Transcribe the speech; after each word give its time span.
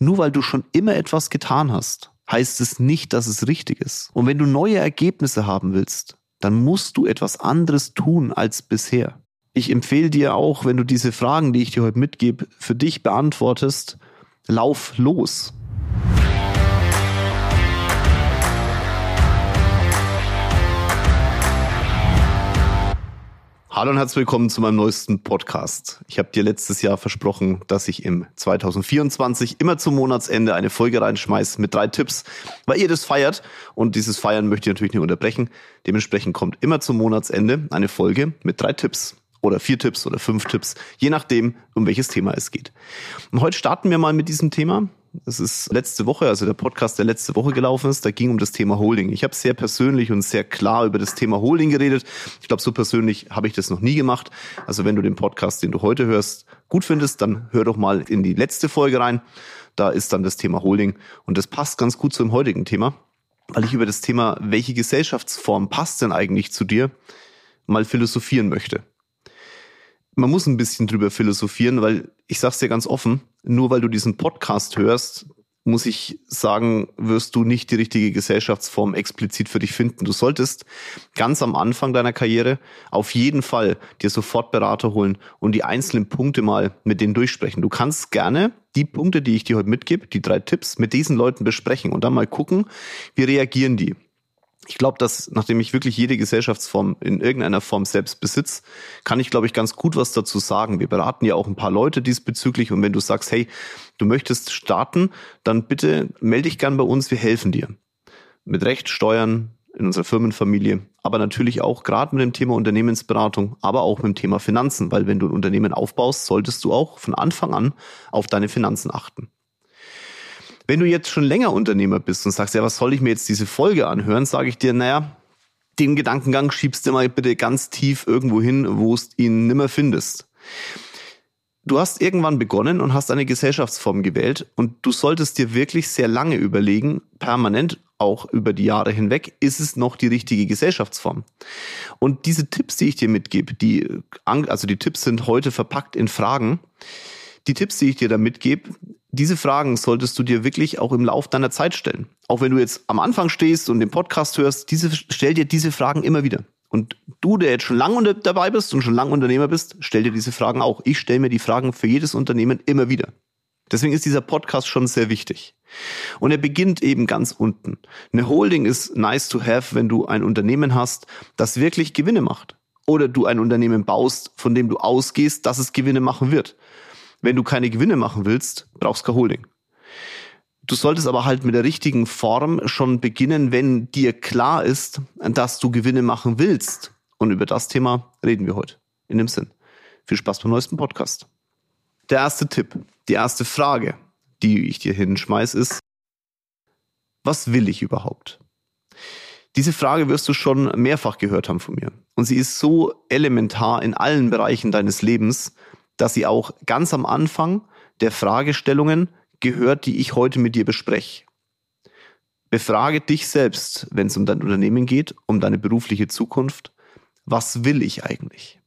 Nur 0.00 0.18
weil 0.18 0.30
du 0.30 0.42
schon 0.42 0.64
immer 0.72 0.94
etwas 0.94 1.30
getan 1.30 1.72
hast, 1.72 2.10
heißt 2.30 2.60
es 2.60 2.78
nicht, 2.78 3.12
dass 3.12 3.26
es 3.26 3.46
richtig 3.46 3.80
ist. 3.80 4.10
Und 4.12 4.26
wenn 4.26 4.38
du 4.38 4.46
neue 4.46 4.76
Ergebnisse 4.76 5.46
haben 5.46 5.74
willst, 5.74 6.16
dann 6.40 6.54
musst 6.62 6.96
du 6.96 7.06
etwas 7.06 7.40
anderes 7.40 7.94
tun 7.94 8.32
als 8.32 8.62
bisher. 8.62 9.20
Ich 9.52 9.70
empfehle 9.70 10.10
dir 10.10 10.34
auch, 10.34 10.64
wenn 10.64 10.76
du 10.76 10.84
diese 10.84 11.12
Fragen, 11.12 11.52
die 11.52 11.62
ich 11.62 11.70
dir 11.70 11.82
heute 11.82 11.98
mitgebe, 11.98 12.46
für 12.58 12.74
dich 12.74 13.02
beantwortest, 13.02 13.98
lauf 14.46 14.98
los. 14.98 15.54
Hallo 23.76 23.90
und 23.90 23.96
herzlich 23.96 24.18
willkommen 24.18 24.50
zu 24.50 24.60
meinem 24.60 24.76
neuesten 24.76 25.24
Podcast. 25.24 26.04
Ich 26.06 26.20
habe 26.20 26.28
dir 26.32 26.44
letztes 26.44 26.80
Jahr 26.80 26.96
versprochen, 26.96 27.60
dass 27.66 27.88
ich 27.88 28.04
im 28.04 28.24
2024 28.36 29.60
immer 29.60 29.78
zum 29.78 29.96
Monatsende 29.96 30.54
eine 30.54 30.70
Folge 30.70 31.00
reinschmeiße 31.00 31.60
mit 31.60 31.74
drei 31.74 31.88
Tipps, 31.88 32.22
weil 32.66 32.78
ihr 32.78 32.86
das 32.86 33.04
feiert 33.04 33.42
und 33.74 33.96
dieses 33.96 34.16
Feiern 34.16 34.46
möchte 34.46 34.70
ich 34.70 34.74
natürlich 34.74 34.92
nicht 34.92 35.02
unterbrechen. 35.02 35.50
Dementsprechend 35.88 36.34
kommt 36.34 36.56
immer 36.60 36.78
zum 36.78 36.98
Monatsende 36.98 37.66
eine 37.72 37.88
Folge 37.88 38.32
mit 38.44 38.62
drei 38.62 38.74
Tipps 38.74 39.16
oder 39.40 39.58
vier 39.58 39.80
Tipps 39.80 40.06
oder 40.06 40.20
fünf 40.20 40.44
Tipps, 40.44 40.76
je 40.98 41.10
nachdem, 41.10 41.56
um 41.74 41.84
welches 41.84 42.06
Thema 42.06 42.32
es 42.34 42.52
geht. 42.52 42.72
Und 43.32 43.40
heute 43.40 43.58
starten 43.58 43.90
wir 43.90 43.98
mal 43.98 44.12
mit 44.12 44.28
diesem 44.28 44.52
Thema. 44.52 44.88
Das 45.22 45.38
ist 45.38 45.72
letzte 45.72 46.06
Woche, 46.06 46.26
also 46.26 46.44
der 46.44 46.54
Podcast, 46.54 46.98
der 46.98 47.04
letzte 47.04 47.36
Woche 47.36 47.52
gelaufen 47.52 47.88
ist, 47.88 48.04
da 48.04 48.10
ging 48.10 48.30
um 48.30 48.38
das 48.38 48.50
Thema 48.50 48.80
Holding. 48.80 49.12
Ich 49.12 49.22
habe 49.22 49.32
sehr 49.32 49.54
persönlich 49.54 50.10
und 50.10 50.22
sehr 50.22 50.42
klar 50.42 50.86
über 50.86 50.98
das 50.98 51.14
Thema 51.14 51.40
Holding 51.40 51.70
geredet. 51.70 52.02
Ich 52.40 52.48
glaube, 52.48 52.60
so 52.60 52.72
persönlich 52.72 53.28
habe 53.30 53.46
ich 53.46 53.52
das 53.52 53.70
noch 53.70 53.78
nie 53.78 53.94
gemacht. 53.94 54.32
Also 54.66 54.84
wenn 54.84 54.96
du 54.96 55.02
den 55.02 55.14
Podcast, 55.14 55.62
den 55.62 55.70
du 55.70 55.82
heute 55.82 56.06
hörst, 56.06 56.46
gut 56.68 56.84
findest, 56.84 57.22
dann 57.22 57.48
hör 57.52 57.62
doch 57.62 57.76
mal 57.76 58.00
in 58.08 58.24
die 58.24 58.34
letzte 58.34 58.68
Folge 58.68 58.98
rein. 58.98 59.22
Da 59.76 59.90
ist 59.90 60.12
dann 60.12 60.24
das 60.24 60.36
Thema 60.36 60.62
Holding 60.62 60.96
und 61.26 61.38
das 61.38 61.46
passt 61.46 61.78
ganz 61.78 61.96
gut 61.96 62.12
zum 62.12 62.32
heutigen 62.32 62.64
Thema, 62.64 62.94
weil 63.46 63.64
ich 63.64 63.72
über 63.72 63.86
das 63.86 64.00
Thema, 64.00 64.36
welche 64.40 64.74
Gesellschaftsform 64.74 65.68
passt 65.68 66.02
denn 66.02 66.10
eigentlich 66.10 66.50
zu 66.50 66.64
dir, 66.64 66.90
mal 67.66 67.84
philosophieren 67.84 68.48
möchte 68.48 68.82
man 70.16 70.30
muss 70.30 70.46
ein 70.46 70.56
bisschen 70.56 70.86
drüber 70.86 71.10
philosophieren, 71.10 71.82
weil 71.82 72.10
ich 72.26 72.38
sag's 72.38 72.58
dir 72.58 72.68
ganz 72.68 72.86
offen, 72.86 73.20
nur 73.44 73.70
weil 73.70 73.80
du 73.80 73.88
diesen 73.88 74.16
Podcast 74.16 74.76
hörst, 74.76 75.26
muss 75.66 75.86
ich 75.86 76.20
sagen, 76.26 76.88
wirst 76.98 77.34
du 77.36 77.44
nicht 77.44 77.70
die 77.70 77.76
richtige 77.76 78.12
Gesellschaftsform 78.12 78.94
explizit 78.94 79.48
für 79.48 79.58
dich 79.58 79.72
finden. 79.72 80.04
Du 80.04 80.12
solltest 80.12 80.66
ganz 81.14 81.40
am 81.42 81.56
Anfang 81.56 81.94
deiner 81.94 82.12
Karriere 82.12 82.58
auf 82.90 83.14
jeden 83.14 83.40
Fall 83.40 83.78
dir 84.02 84.10
sofort 84.10 84.52
Berater 84.52 84.92
holen 84.92 85.16
und 85.40 85.52
die 85.52 85.64
einzelnen 85.64 86.10
Punkte 86.10 86.42
mal 86.42 86.74
mit 86.84 87.00
denen 87.00 87.14
durchsprechen. 87.14 87.62
Du 87.62 87.70
kannst 87.70 88.10
gerne 88.10 88.52
die 88.76 88.84
Punkte, 88.84 89.22
die 89.22 89.36
ich 89.36 89.44
dir 89.44 89.56
heute 89.56 89.70
mitgebe, 89.70 90.06
die 90.06 90.20
drei 90.20 90.38
Tipps, 90.38 90.78
mit 90.78 90.92
diesen 90.92 91.16
Leuten 91.16 91.44
besprechen 91.44 91.92
und 91.92 92.04
dann 92.04 92.12
mal 92.12 92.26
gucken, 92.26 92.66
wie 93.14 93.24
reagieren 93.24 93.78
die 93.78 93.94
ich 94.66 94.78
glaube, 94.78 94.98
dass 94.98 95.30
nachdem 95.30 95.60
ich 95.60 95.72
wirklich 95.72 95.96
jede 95.96 96.16
Gesellschaftsform 96.16 96.96
in 97.00 97.20
irgendeiner 97.20 97.60
Form 97.60 97.84
selbst 97.84 98.20
besitze, 98.20 98.62
kann 99.04 99.20
ich, 99.20 99.30
glaube 99.30 99.46
ich, 99.46 99.52
ganz 99.52 99.76
gut 99.76 99.96
was 99.96 100.12
dazu 100.12 100.38
sagen. 100.38 100.80
Wir 100.80 100.88
beraten 100.88 101.24
ja 101.24 101.34
auch 101.34 101.46
ein 101.46 101.56
paar 101.56 101.70
Leute 101.70 102.02
diesbezüglich 102.02 102.72
und 102.72 102.82
wenn 102.82 102.92
du 102.92 103.00
sagst, 103.00 103.32
hey, 103.32 103.48
du 103.98 104.06
möchtest 104.06 104.52
starten, 104.52 105.10
dann 105.42 105.66
bitte 105.66 106.08
melde 106.20 106.48
dich 106.48 106.58
gern 106.58 106.76
bei 106.76 106.84
uns, 106.84 107.10
wir 107.10 107.18
helfen 107.18 107.52
dir. 107.52 107.68
Mit 108.44 108.64
Recht, 108.64 108.88
Steuern, 108.88 109.50
in 109.76 109.86
unserer 109.86 110.04
Firmenfamilie, 110.04 110.82
aber 111.02 111.18
natürlich 111.18 111.60
auch 111.60 111.82
gerade 111.82 112.14
mit 112.14 112.22
dem 112.22 112.32
Thema 112.32 112.54
Unternehmensberatung, 112.54 113.56
aber 113.60 113.82
auch 113.82 113.98
mit 113.98 114.06
dem 114.06 114.14
Thema 114.14 114.38
Finanzen, 114.38 114.92
weil 114.92 115.06
wenn 115.06 115.18
du 115.18 115.26
ein 115.26 115.32
Unternehmen 115.32 115.72
aufbaust, 115.72 116.26
solltest 116.26 116.64
du 116.64 116.72
auch 116.72 116.98
von 116.98 117.14
Anfang 117.14 117.54
an 117.54 117.74
auf 118.12 118.26
deine 118.26 118.48
Finanzen 118.48 118.94
achten. 118.94 119.30
Wenn 120.66 120.80
du 120.80 120.86
jetzt 120.86 121.08
schon 121.08 121.24
länger 121.24 121.52
Unternehmer 121.52 122.00
bist 122.00 122.24
und 122.24 122.32
sagst, 122.32 122.54
ja, 122.54 122.62
was 122.62 122.76
soll 122.76 122.94
ich 122.94 123.00
mir 123.00 123.10
jetzt 123.10 123.28
diese 123.28 123.46
Folge 123.46 123.86
anhören, 123.86 124.24
sage 124.24 124.48
ich 124.48 124.58
dir, 124.58 124.72
naja, 124.72 125.16
den 125.78 125.96
Gedankengang 125.96 126.50
schiebst 126.50 126.86
du 126.86 126.92
mal 126.92 127.08
bitte 127.08 127.36
ganz 127.36 127.70
tief 127.70 128.06
irgendwo 128.06 128.40
hin, 128.40 128.78
wo 128.78 128.96
du 128.96 129.02
ihn 129.16 129.46
nimmer 129.46 129.68
findest. 129.68 130.26
Du 131.66 131.78
hast 131.78 132.02
irgendwann 132.02 132.38
begonnen 132.38 132.80
und 132.80 132.92
hast 132.92 133.10
eine 133.10 133.24
Gesellschaftsform 133.24 134.02
gewählt 134.02 134.46
und 134.54 134.76
du 134.82 134.92
solltest 134.92 135.38
dir 135.38 135.54
wirklich 135.54 135.88
sehr 135.88 136.08
lange 136.08 136.36
überlegen, 136.36 137.00
permanent 137.18 137.80
auch 137.96 138.30
über 138.32 138.52
die 138.52 138.64
Jahre 138.64 138.92
hinweg, 138.92 139.36
ist 139.40 139.60
es 139.60 139.76
noch 139.76 139.96
die 139.96 140.08
richtige 140.08 140.46
Gesellschaftsform? 140.46 141.24
Und 141.98 142.26
diese 142.26 142.50
Tipps, 142.50 142.76
die 142.76 142.88
ich 142.88 142.96
dir 142.96 143.08
mitgebe, 143.08 143.54
die, 143.54 143.88
also 144.24 144.66
die 144.66 144.76
Tipps 144.78 145.02
sind 145.02 145.26
heute 145.26 145.50
verpackt 145.50 145.96
in 145.96 146.08
Fragen. 146.08 146.60
Die 147.46 147.54
Tipps, 147.54 147.78
die 147.78 147.90
ich 147.90 147.96
dir 147.96 148.08
da 148.08 148.18
mitgebe, 148.18 148.70
diese 149.14 149.36
Fragen 149.36 149.76
solltest 149.76 150.18
du 150.18 150.22
dir 150.22 150.44
wirklich 150.44 150.78
auch 150.78 150.92
im 150.92 151.04
Lauf 151.04 151.28
deiner 151.28 151.50
Zeit 151.50 151.74
stellen. 151.74 152.06
Auch 152.28 152.40
wenn 152.40 152.52
du 152.52 152.58
jetzt 152.58 152.84
am 152.86 153.00
Anfang 153.00 153.28
stehst 153.28 153.70
und 153.70 153.80
den 153.80 153.90
Podcast 153.90 154.38
hörst, 154.38 154.70
diese, 154.70 154.90
stell 154.92 155.34
dir 155.34 155.44
diese 155.44 155.72
Fragen 155.72 156.02
immer 156.02 156.24
wieder. 156.24 156.44
Und 156.68 156.96
du, 157.20 157.36
der 157.36 157.50
jetzt 157.50 157.64
schon 157.64 157.76
lange 157.76 158.14
dabei 158.14 158.50
bist 158.50 158.74
und 158.74 158.82
schon 158.82 158.94
lange 158.94 159.12
Unternehmer 159.12 159.48
bist, 159.48 159.76
stell 159.80 160.02
dir 160.02 160.10
diese 160.10 160.32
Fragen 160.32 160.60
auch. 160.60 160.80
Ich 160.84 160.98
stelle 160.98 161.20
mir 161.20 161.28
die 161.28 161.38
Fragen 161.38 161.72
für 161.72 161.86
jedes 161.86 162.14
Unternehmen 162.14 162.60
immer 162.66 162.88
wieder. 162.88 163.12
Deswegen 163.70 163.92
ist 163.92 164.04
dieser 164.04 164.20
Podcast 164.20 164.66
schon 164.66 164.86
sehr 164.86 165.08
wichtig. 165.08 165.54
Und 166.20 166.30
er 166.30 166.38
beginnt 166.38 166.82
eben 166.82 167.06
ganz 167.06 167.32
unten. 167.32 167.78
Eine 168.12 168.28
Holding 168.28 168.66
ist 168.66 168.96
nice 168.96 169.28
to 169.28 169.40
have, 169.42 169.74
wenn 169.74 169.88
du 169.88 170.06
ein 170.06 170.22
Unternehmen 170.22 170.74
hast, 170.74 171.06
das 171.36 171.60
wirklich 171.60 171.94
Gewinne 171.94 172.20
macht. 172.20 172.56
Oder 172.86 173.08
du 173.08 173.24
ein 173.24 173.38
Unternehmen 173.38 173.84
baust, 173.84 174.32
von 174.36 174.54
dem 174.54 174.68
du 174.68 174.76
ausgehst, 174.76 175.46
dass 175.46 175.58
es 175.58 175.72
Gewinne 175.72 176.00
machen 176.00 176.30
wird. 176.30 176.56
Wenn 177.24 177.36
du 177.36 177.42
keine 177.42 177.70
Gewinne 177.70 177.96
machen 177.96 178.26
willst, 178.26 178.68
brauchst 178.74 179.00
du 179.00 179.06
kein 179.06 179.14
Holding. 179.14 179.46
Du 180.62 180.74
solltest 180.74 181.06
aber 181.06 181.24
halt 181.24 181.42
mit 181.42 181.54
der 181.54 181.64
richtigen 181.64 182.04
Form 182.04 182.60
schon 182.68 183.00
beginnen, 183.00 183.50
wenn 183.50 183.90
dir 183.90 184.12
klar 184.12 184.62
ist, 184.62 185.00
dass 185.16 185.58
du 185.58 185.70
Gewinne 185.70 186.02
machen 186.02 186.38
willst. 186.38 186.92
Und 187.16 187.30
über 187.30 187.46
das 187.46 187.68
Thema 187.68 188.12
reden 188.22 188.44
wir 188.44 188.56
heute. 188.56 188.76
In 189.08 189.16
dem 189.16 189.28
Sinn. 189.28 189.50
Viel 190.04 190.18
Spaß 190.18 190.40
beim 190.40 190.50
neuesten 190.50 190.76
Podcast. 190.76 191.26
Der 192.10 192.18
erste 192.18 192.46
Tipp, 192.46 192.76
die 193.08 193.14
erste 193.14 193.46
Frage, 193.46 193.94
die 194.42 194.68
ich 194.68 194.78
dir 194.78 194.92
hinschmeiß, 194.92 195.54
ist, 195.54 195.80
was 197.22 197.54
will 197.54 197.70
ich 197.70 197.80
überhaupt? 197.80 198.38
Diese 199.56 199.72
Frage 199.72 200.10
wirst 200.10 200.28
du 200.28 200.34
schon 200.34 200.64
mehrfach 200.78 201.16
gehört 201.16 201.48
haben 201.48 201.60
von 201.60 201.76
mir. 201.76 201.90
Und 202.16 202.26
sie 202.26 202.36
ist 202.36 202.58
so 202.58 202.92
elementar 203.08 203.82
in 203.82 203.94
allen 203.94 204.28
Bereichen 204.28 204.72
deines 204.72 205.00
Lebens, 205.00 205.54
dass 205.96 206.14
sie 206.14 206.26
auch 206.26 206.52
ganz 206.66 206.94
am 206.94 207.06
Anfang 207.06 207.62
der 208.00 208.10
Fragestellungen 208.10 209.08
gehört, 209.40 209.86
die 209.86 209.98
ich 209.98 210.14
heute 210.14 210.38
mit 210.38 210.54
dir 210.54 210.64
bespreche. 210.64 211.24
Befrage 212.50 213.00
dich 213.00 213.26
selbst, 213.26 213.86
wenn 213.90 214.06
es 214.06 214.16
um 214.16 214.26
dein 214.26 214.42
Unternehmen 214.42 214.86
geht, 214.86 215.14
um 215.26 215.40
deine 215.40 215.58
berufliche 215.58 216.08
Zukunft. 216.08 216.72
Was 217.24 217.64
will 217.64 217.82
ich 217.82 218.04
eigentlich? 218.04 218.60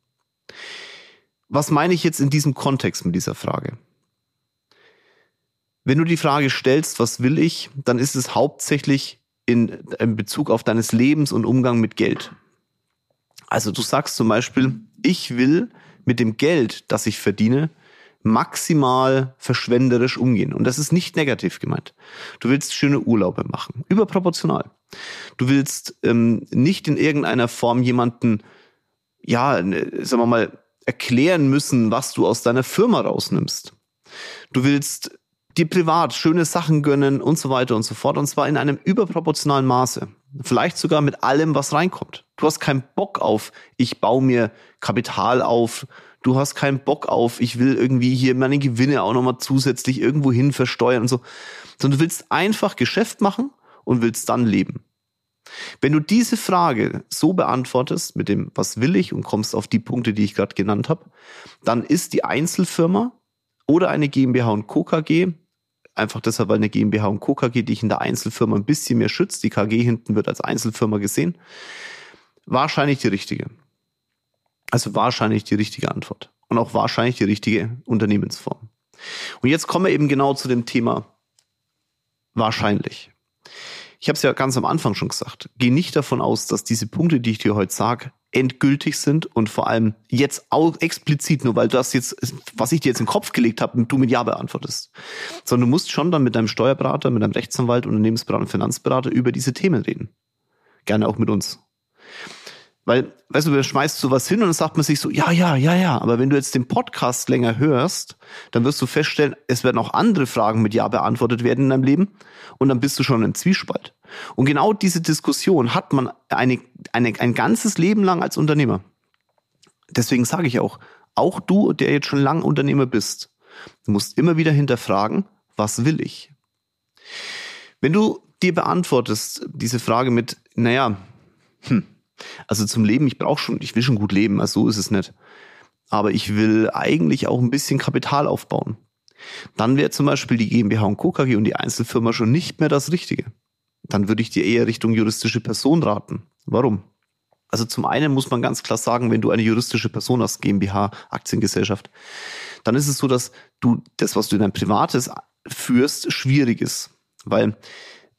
Was 1.49 1.71
meine 1.71 1.93
ich 1.93 2.03
jetzt 2.03 2.19
in 2.19 2.29
diesem 2.29 2.53
Kontext 2.53 3.05
mit 3.05 3.15
dieser 3.15 3.35
Frage? 3.35 3.77
Wenn 5.85 5.99
du 5.99 6.03
die 6.03 6.17
Frage 6.17 6.49
stellst, 6.49 6.99
was 6.99 7.21
will 7.21 7.39
ich, 7.39 7.69
dann 7.75 7.97
ist 7.97 8.15
es 8.15 8.35
hauptsächlich 8.35 9.21
in, 9.45 9.69
in 9.99 10.17
Bezug 10.17 10.49
auf 10.49 10.63
deines 10.63 10.91
Lebens 10.91 11.31
und 11.31 11.45
Umgang 11.45 11.79
mit 11.79 11.95
Geld. 11.95 12.33
Also 13.47 13.71
du 13.71 13.81
sagst 13.81 14.17
zum 14.17 14.27
Beispiel, 14.27 14.81
ich 15.01 15.37
will 15.37 15.69
mit 16.07 16.19
dem 16.19 16.37
Geld, 16.37 16.89
das 16.91 17.05
ich 17.05 17.19
verdiene, 17.19 17.69
maximal 18.23 19.35
verschwenderisch 19.37 20.17
umgehen. 20.17 20.53
Und 20.53 20.63
das 20.63 20.79
ist 20.79 20.91
nicht 20.91 21.15
negativ 21.15 21.59
gemeint. 21.59 21.93
Du 22.39 22.49
willst 22.49 22.73
schöne 22.73 22.99
Urlaube 22.99 23.43
machen, 23.47 23.83
überproportional. 23.89 24.71
Du 25.35 25.49
willst 25.49 25.95
ähm, 26.03 26.47
nicht 26.49 26.87
in 26.87 26.97
irgendeiner 26.97 27.47
Form 27.47 27.83
jemanden, 27.83 28.41
ja, 29.21 29.57
sagen 29.57 30.21
wir 30.21 30.25
mal, 30.25 30.57
erklären 30.85 31.49
müssen, 31.49 31.91
was 31.91 32.13
du 32.13 32.25
aus 32.25 32.41
deiner 32.41 32.63
Firma 32.63 33.01
rausnimmst. 33.01 33.73
Du 34.53 34.63
willst 34.63 35.11
dir 35.57 35.69
privat 35.69 36.13
schöne 36.13 36.45
Sachen 36.45 36.83
gönnen 36.83 37.21
und 37.21 37.37
so 37.37 37.49
weiter 37.49 37.75
und 37.75 37.83
so 37.83 37.95
fort. 37.95 38.17
Und 38.17 38.27
zwar 38.27 38.47
in 38.47 38.55
einem 38.55 38.79
überproportionalen 38.81 39.65
Maße. 39.65 40.07
Vielleicht 40.41 40.77
sogar 40.77 41.01
mit 41.01 41.23
allem, 41.23 41.55
was 41.55 41.73
reinkommt. 41.73 42.25
Du 42.35 42.45
hast 42.45 42.59
keinen 42.59 42.83
Bock 42.95 43.19
auf, 43.19 43.51
ich 43.77 44.01
baue 44.01 44.21
mir 44.21 44.51
Kapital 44.79 45.41
auf. 45.41 45.87
Du 46.23 46.35
hast 46.35 46.55
keinen 46.55 46.79
Bock 46.79 47.07
auf, 47.07 47.39
ich 47.39 47.59
will 47.59 47.75
irgendwie 47.75 48.13
hier 48.13 48.35
meine 48.35 48.59
Gewinne 48.59 49.01
auch 49.03 49.13
nochmal 49.13 49.37
zusätzlich 49.39 50.01
irgendwo 50.01 50.31
hin 50.31 50.51
versteuern 50.51 51.03
und 51.03 51.07
so. 51.07 51.21
Sondern 51.79 51.99
du 51.99 52.03
willst 52.03 52.31
einfach 52.31 52.75
Geschäft 52.75 53.21
machen 53.21 53.51
und 53.85 54.01
willst 54.01 54.27
dann 54.27 54.45
leben. 54.45 54.83
Wenn 55.79 55.93
du 55.93 56.01
diese 56.01 56.35
Frage 56.35 57.05
so 57.09 57.33
beantwortest 57.33 58.17
mit 58.17 58.27
dem, 58.27 58.51
was 58.53 58.81
will 58.81 58.97
ich 58.97 59.13
und 59.13 59.23
kommst 59.23 59.55
auf 59.55 59.67
die 59.67 59.79
Punkte, 59.79 60.13
die 60.13 60.25
ich 60.25 60.35
gerade 60.35 60.55
genannt 60.55 60.89
habe, 60.89 61.05
dann 61.63 61.83
ist 61.83 62.11
die 62.13 62.25
Einzelfirma 62.25 63.13
oder 63.65 63.89
eine 63.89 64.09
GmbH 64.09 64.51
und 64.51 64.67
Co. 64.67 64.83
KG 64.83 65.33
Einfach 65.97 66.21
deshalb, 66.21 66.49
weil 66.49 66.57
eine 66.57 66.69
GmbH 66.69 67.07
und 67.07 67.19
Co. 67.19 67.35
KG 67.35 67.63
dich 67.63 67.83
in 67.83 67.89
der 67.89 68.01
Einzelfirma 68.01 68.55
ein 68.55 68.65
bisschen 68.65 68.99
mehr 68.99 69.09
schützt. 69.09 69.43
Die 69.43 69.49
KG 69.49 69.81
hinten 69.83 70.15
wird 70.15 70.27
als 70.27 70.41
Einzelfirma 70.41 70.97
gesehen. 70.97 71.37
Wahrscheinlich 72.45 72.99
die 72.99 73.07
richtige. 73.07 73.47
Also 74.71 74.95
wahrscheinlich 74.95 75.43
die 75.43 75.55
richtige 75.55 75.91
Antwort. 75.91 76.31
Und 76.49 76.57
auch 76.57 76.73
wahrscheinlich 76.73 77.17
die 77.17 77.23
richtige 77.23 77.77
Unternehmensform. 77.85 78.69
Und 79.41 79.49
jetzt 79.49 79.67
kommen 79.67 79.85
wir 79.85 79.91
eben 79.91 80.07
genau 80.07 80.33
zu 80.33 80.47
dem 80.47 80.65
Thema, 80.65 81.05
Wahrscheinlich. 82.37 83.11
Ich 83.99 84.09
habe 84.09 84.15
es 84.15 84.21
ja 84.21 84.31
ganz 84.31 84.55
am 84.57 84.65
Anfang 84.65 84.93
schon 84.93 85.07
gesagt. 85.07 85.49
Geh 85.57 85.71
nicht 85.71 85.95
davon 85.95 86.21
aus, 86.21 86.45
dass 86.45 86.63
diese 86.63 86.85
Punkte, 86.85 87.19
die 87.19 87.31
ich 87.31 87.39
dir 87.39 87.55
heute 87.55 87.73
sage, 87.73 88.11
endgültig 88.31 88.97
sind 88.99 89.25
und 89.25 89.49
vor 89.49 89.67
allem 89.67 89.95
jetzt 90.09 90.47
auch 90.49 90.75
explizit, 90.79 91.43
nur 91.43 91.55
weil 91.55 91.67
das 91.67 91.93
jetzt, 91.93 92.15
was 92.55 92.71
ich 92.71 92.81
dir 92.81 92.89
jetzt 92.89 92.99
im 92.99 93.05
Kopf 93.05 93.31
gelegt 93.31 93.61
habe, 93.61 93.83
du 93.85 93.97
mit 93.97 94.11
Ja 94.11 94.23
beantwortest. 94.23 94.91
Sondern 95.43 95.69
du 95.69 95.71
musst 95.71 95.91
schon 95.91 96.11
dann 96.11 96.23
mit 96.23 96.35
deinem 96.35 96.47
Steuerberater, 96.47 97.09
mit 97.09 97.23
deinem 97.23 97.31
Rechtsanwalt, 97.31 97.85
Unternehmensberater 97.85 98.41
und 98.41 98.49
Finanzberater 98.49 99.11
über 99.11 99.31
diese 99.31 99.53
Themen 99.53 99.81
reden. 99.81 100.09
Gerne 100.85 101.07
auch 101.07 101.17
mit 101.17 101.29
uns. 101.29 101.59
Weil, 102.87 103.13
weißt 103.29 103.47
du, 103.47 103.51
du 103.51 103.61
schmeißt 103.63 103.99
sowas 103.99 104.29
hin 104.29 104.39
und 104.39 104.47
dann 104.47 104.53
sagt 104.53 104.77
man 104.77 104.83
sich 104.85 105.01
so, 105.01 105.09
ja, 105.09 105.29
ja, 105.29 105.57
ja, 105.57 105.75
ja. 105.75 106.01
Aber 106.01 106.19
wenn 106.19 106.29
du 106.29 106.37
jetzt 106.37 106.55
den 106.55 106.69
Podcast 106.69 107.27
länger 107.27 107.57
hörst, 107.57 108.17
dann 108.51 108.63
wirst 108.63 108.81
du 108.81 108.85
feststellen, 108.85 109.35
es 109.49 109.65
werden 109.65 109.77
auch 109.77 109.93
andere 109.93 110.25
Fragen 110.25 110.61
mit 110.61 110.73
Ja 110.73 110.87
beantwortet 110.87 111.43
werden 111.43 111.65
in 111.65 111.69
deinem 111.71 111.83
Leben 111.83 112.13
und 112.59 112.69
dann 112.69 112.79
bist 112.79 112.97
du 112.97 113.03
schon 113.03 113.23
im 113.23 113.35
Zwiespalt. 113.35 113.93
Und 114.35 114.45
genau 114.45 114.73
diese 114.73 115.01
Diskussion 115.01 115.73
hat 115.73 115.93
man 115.93 116.11
eine, 116.29 116.59
eine, 116.93 117.13
ein 117.19 117.33
ganzes 117.33 117.77
Leben 117.77 118.03
lang 118.03 118.21
als 118.21 118.37
Unternehmer. 118.37 118.81
Deswegen 119.89 120.25
sage 120.25 120.47
ich 120.47 120.59
auch, 120.59 120.79
auch 121.15 121.39
du, 121.39 121.73
der 121.73 121.91
jetzt 121.91 122.07
schon 122.07 122.19
lang 122.19 122.41
Unternehmer 122.41 122.85
bist, 122.85 123.31
musst 123.85 124.17
immer 124.17 124.37
wieder 124.37 124.51
hinterfragen, 124.51 125.25
was 125.55 125.85
will 125.85 126.01
ich? 126.01 126.31
Wenn 127.81 127.93
du 127.93 128.19
dir 128.43 128.53
beantwortest 128.53 129.47
diese 129.53 129.79
Frage 129.79 130.11
mit, 130.11 130.37
naja, 130.55 130.97
hm, 131.61 131.83
also 132.47 132.65
zum 132.65 132.85
Leben, 132.85 133.07
ich 133.07 133.17
brauche 133.17 133.41
schon, 133.41 133.59
ich 133.61 133.75
will 133.75 133.83
schon 133.83 133.95
gut 133.95 134.11
leben, 134.11 134.41
also 134.41 134.63
so 134.63 134.69
ist 134.69 134.77
es 134.77 134.91
nicht. 134.91 135.13
Aber 135.89 136.11
ich 136.11 136.35
will 136.35 136.69
eigentlich 136.71 137.27
auch 137.27 137.39
ein 137.39 137.49
bisschen 137.49 137.79
Kapital 137.79 138.27
aufbauen. 138.27 138.77
Dann 139.55 139.77
wäre 139.77 139.89
zum 139.89 140.05
Beispiel 140.05 140.37
die 140.37 140.49
GmbH 140.49 140.85
und 140.85 140.97
Co. 140.97 141.11
KG 141.11 141.35
und 141.35 141.43
die 141.43 141.55
Einzelfirma 141.55 142.13
schon 142.13 142.31
nicht 142.31 142.59
mehr 142.59 142.69
das 142.69 142.91
Richtige. 142.91 143.25
Dann 143.89 144.07
würde 144.07 144.21
ich 144.21 144.29
dir 144.29 144.45
eher 144.45 144.67
Richtung 144.67 144.93
juristische 144.93 145.41
Person 145.41 145.83
raten. 145.83 146.23
Warum? 146.45 146.83
Also 147.49 147.65
zum 147.65 147.85
einen 147.85 148.13
muss 148.13 148.29
man 148.29 148.41
ganz 148.41 148.63
klar 148.63 148.77
sagen, 148.77 149.09
wenn 149.09 149.21
du 149.21 149.31
eine 149.31 149.41
juristische 149.41 149.89
Person 149.89 150.21
hast, 150.21 150.41
GmbH, 150.41 150.91
Aktiengesellschaft, 151.09 151.89
dann 152.63 152.75
ist 152.75 152.87
es 152.87 152.97
so, 152.97 153.07
dass 153.07 153.31
du 153.61 153.81
das, 153.95 154.15
was 154.15 154.27
du 154.27 154.35
in 154.35 154.41
dein 154.41 154.51
Privates 154.51 155.09
führst, 155.47 156.11
schwierig 156.11 156.61
ist. 156.61 156.89
Weil 157.23 157.57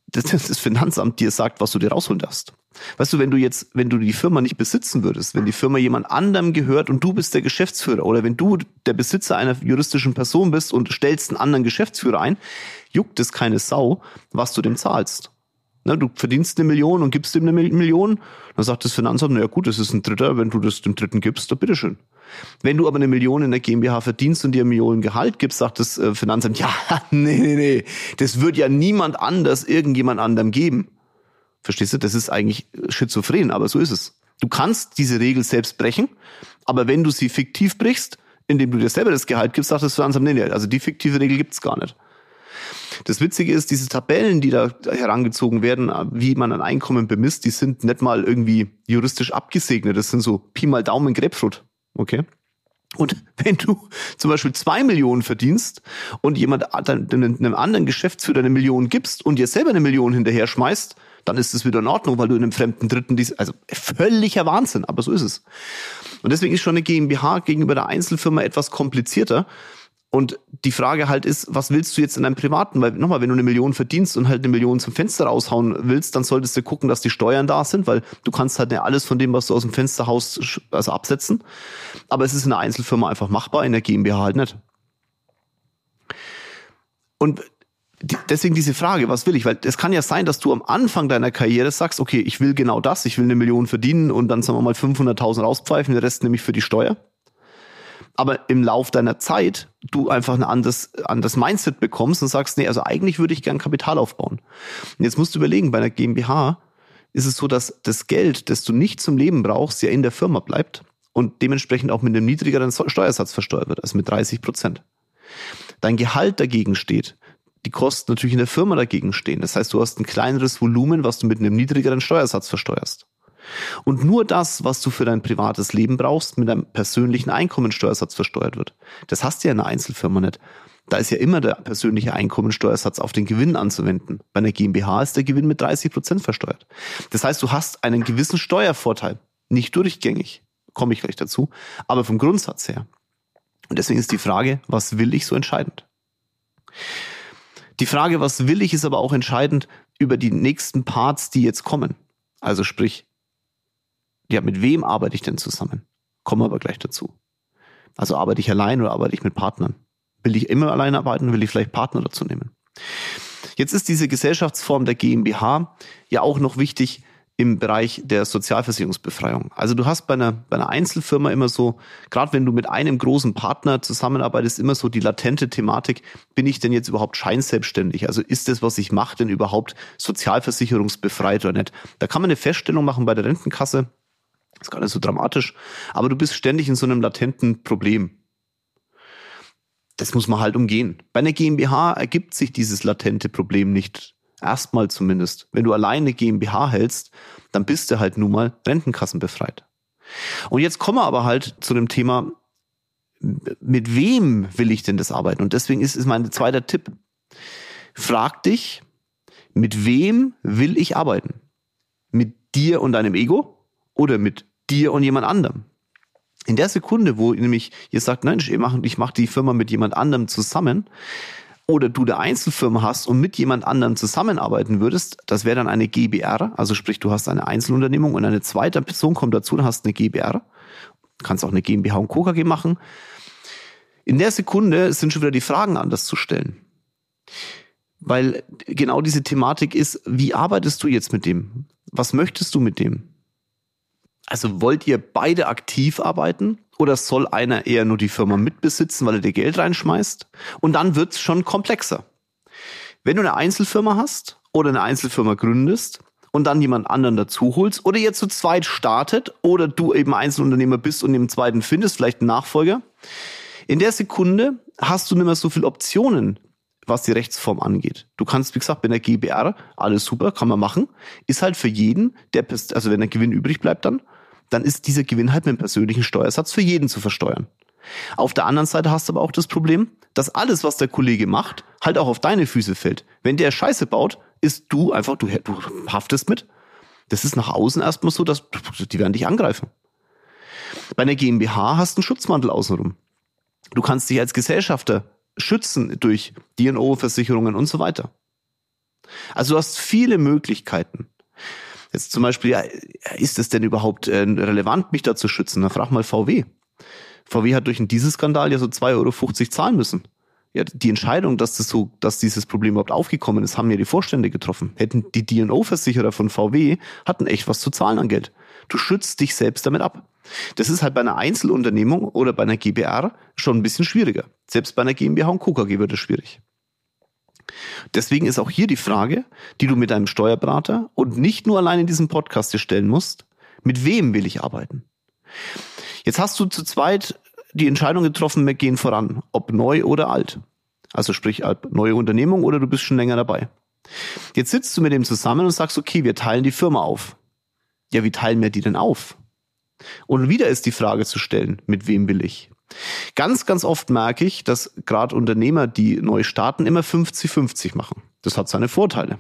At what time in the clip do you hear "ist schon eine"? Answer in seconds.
66.55-66.83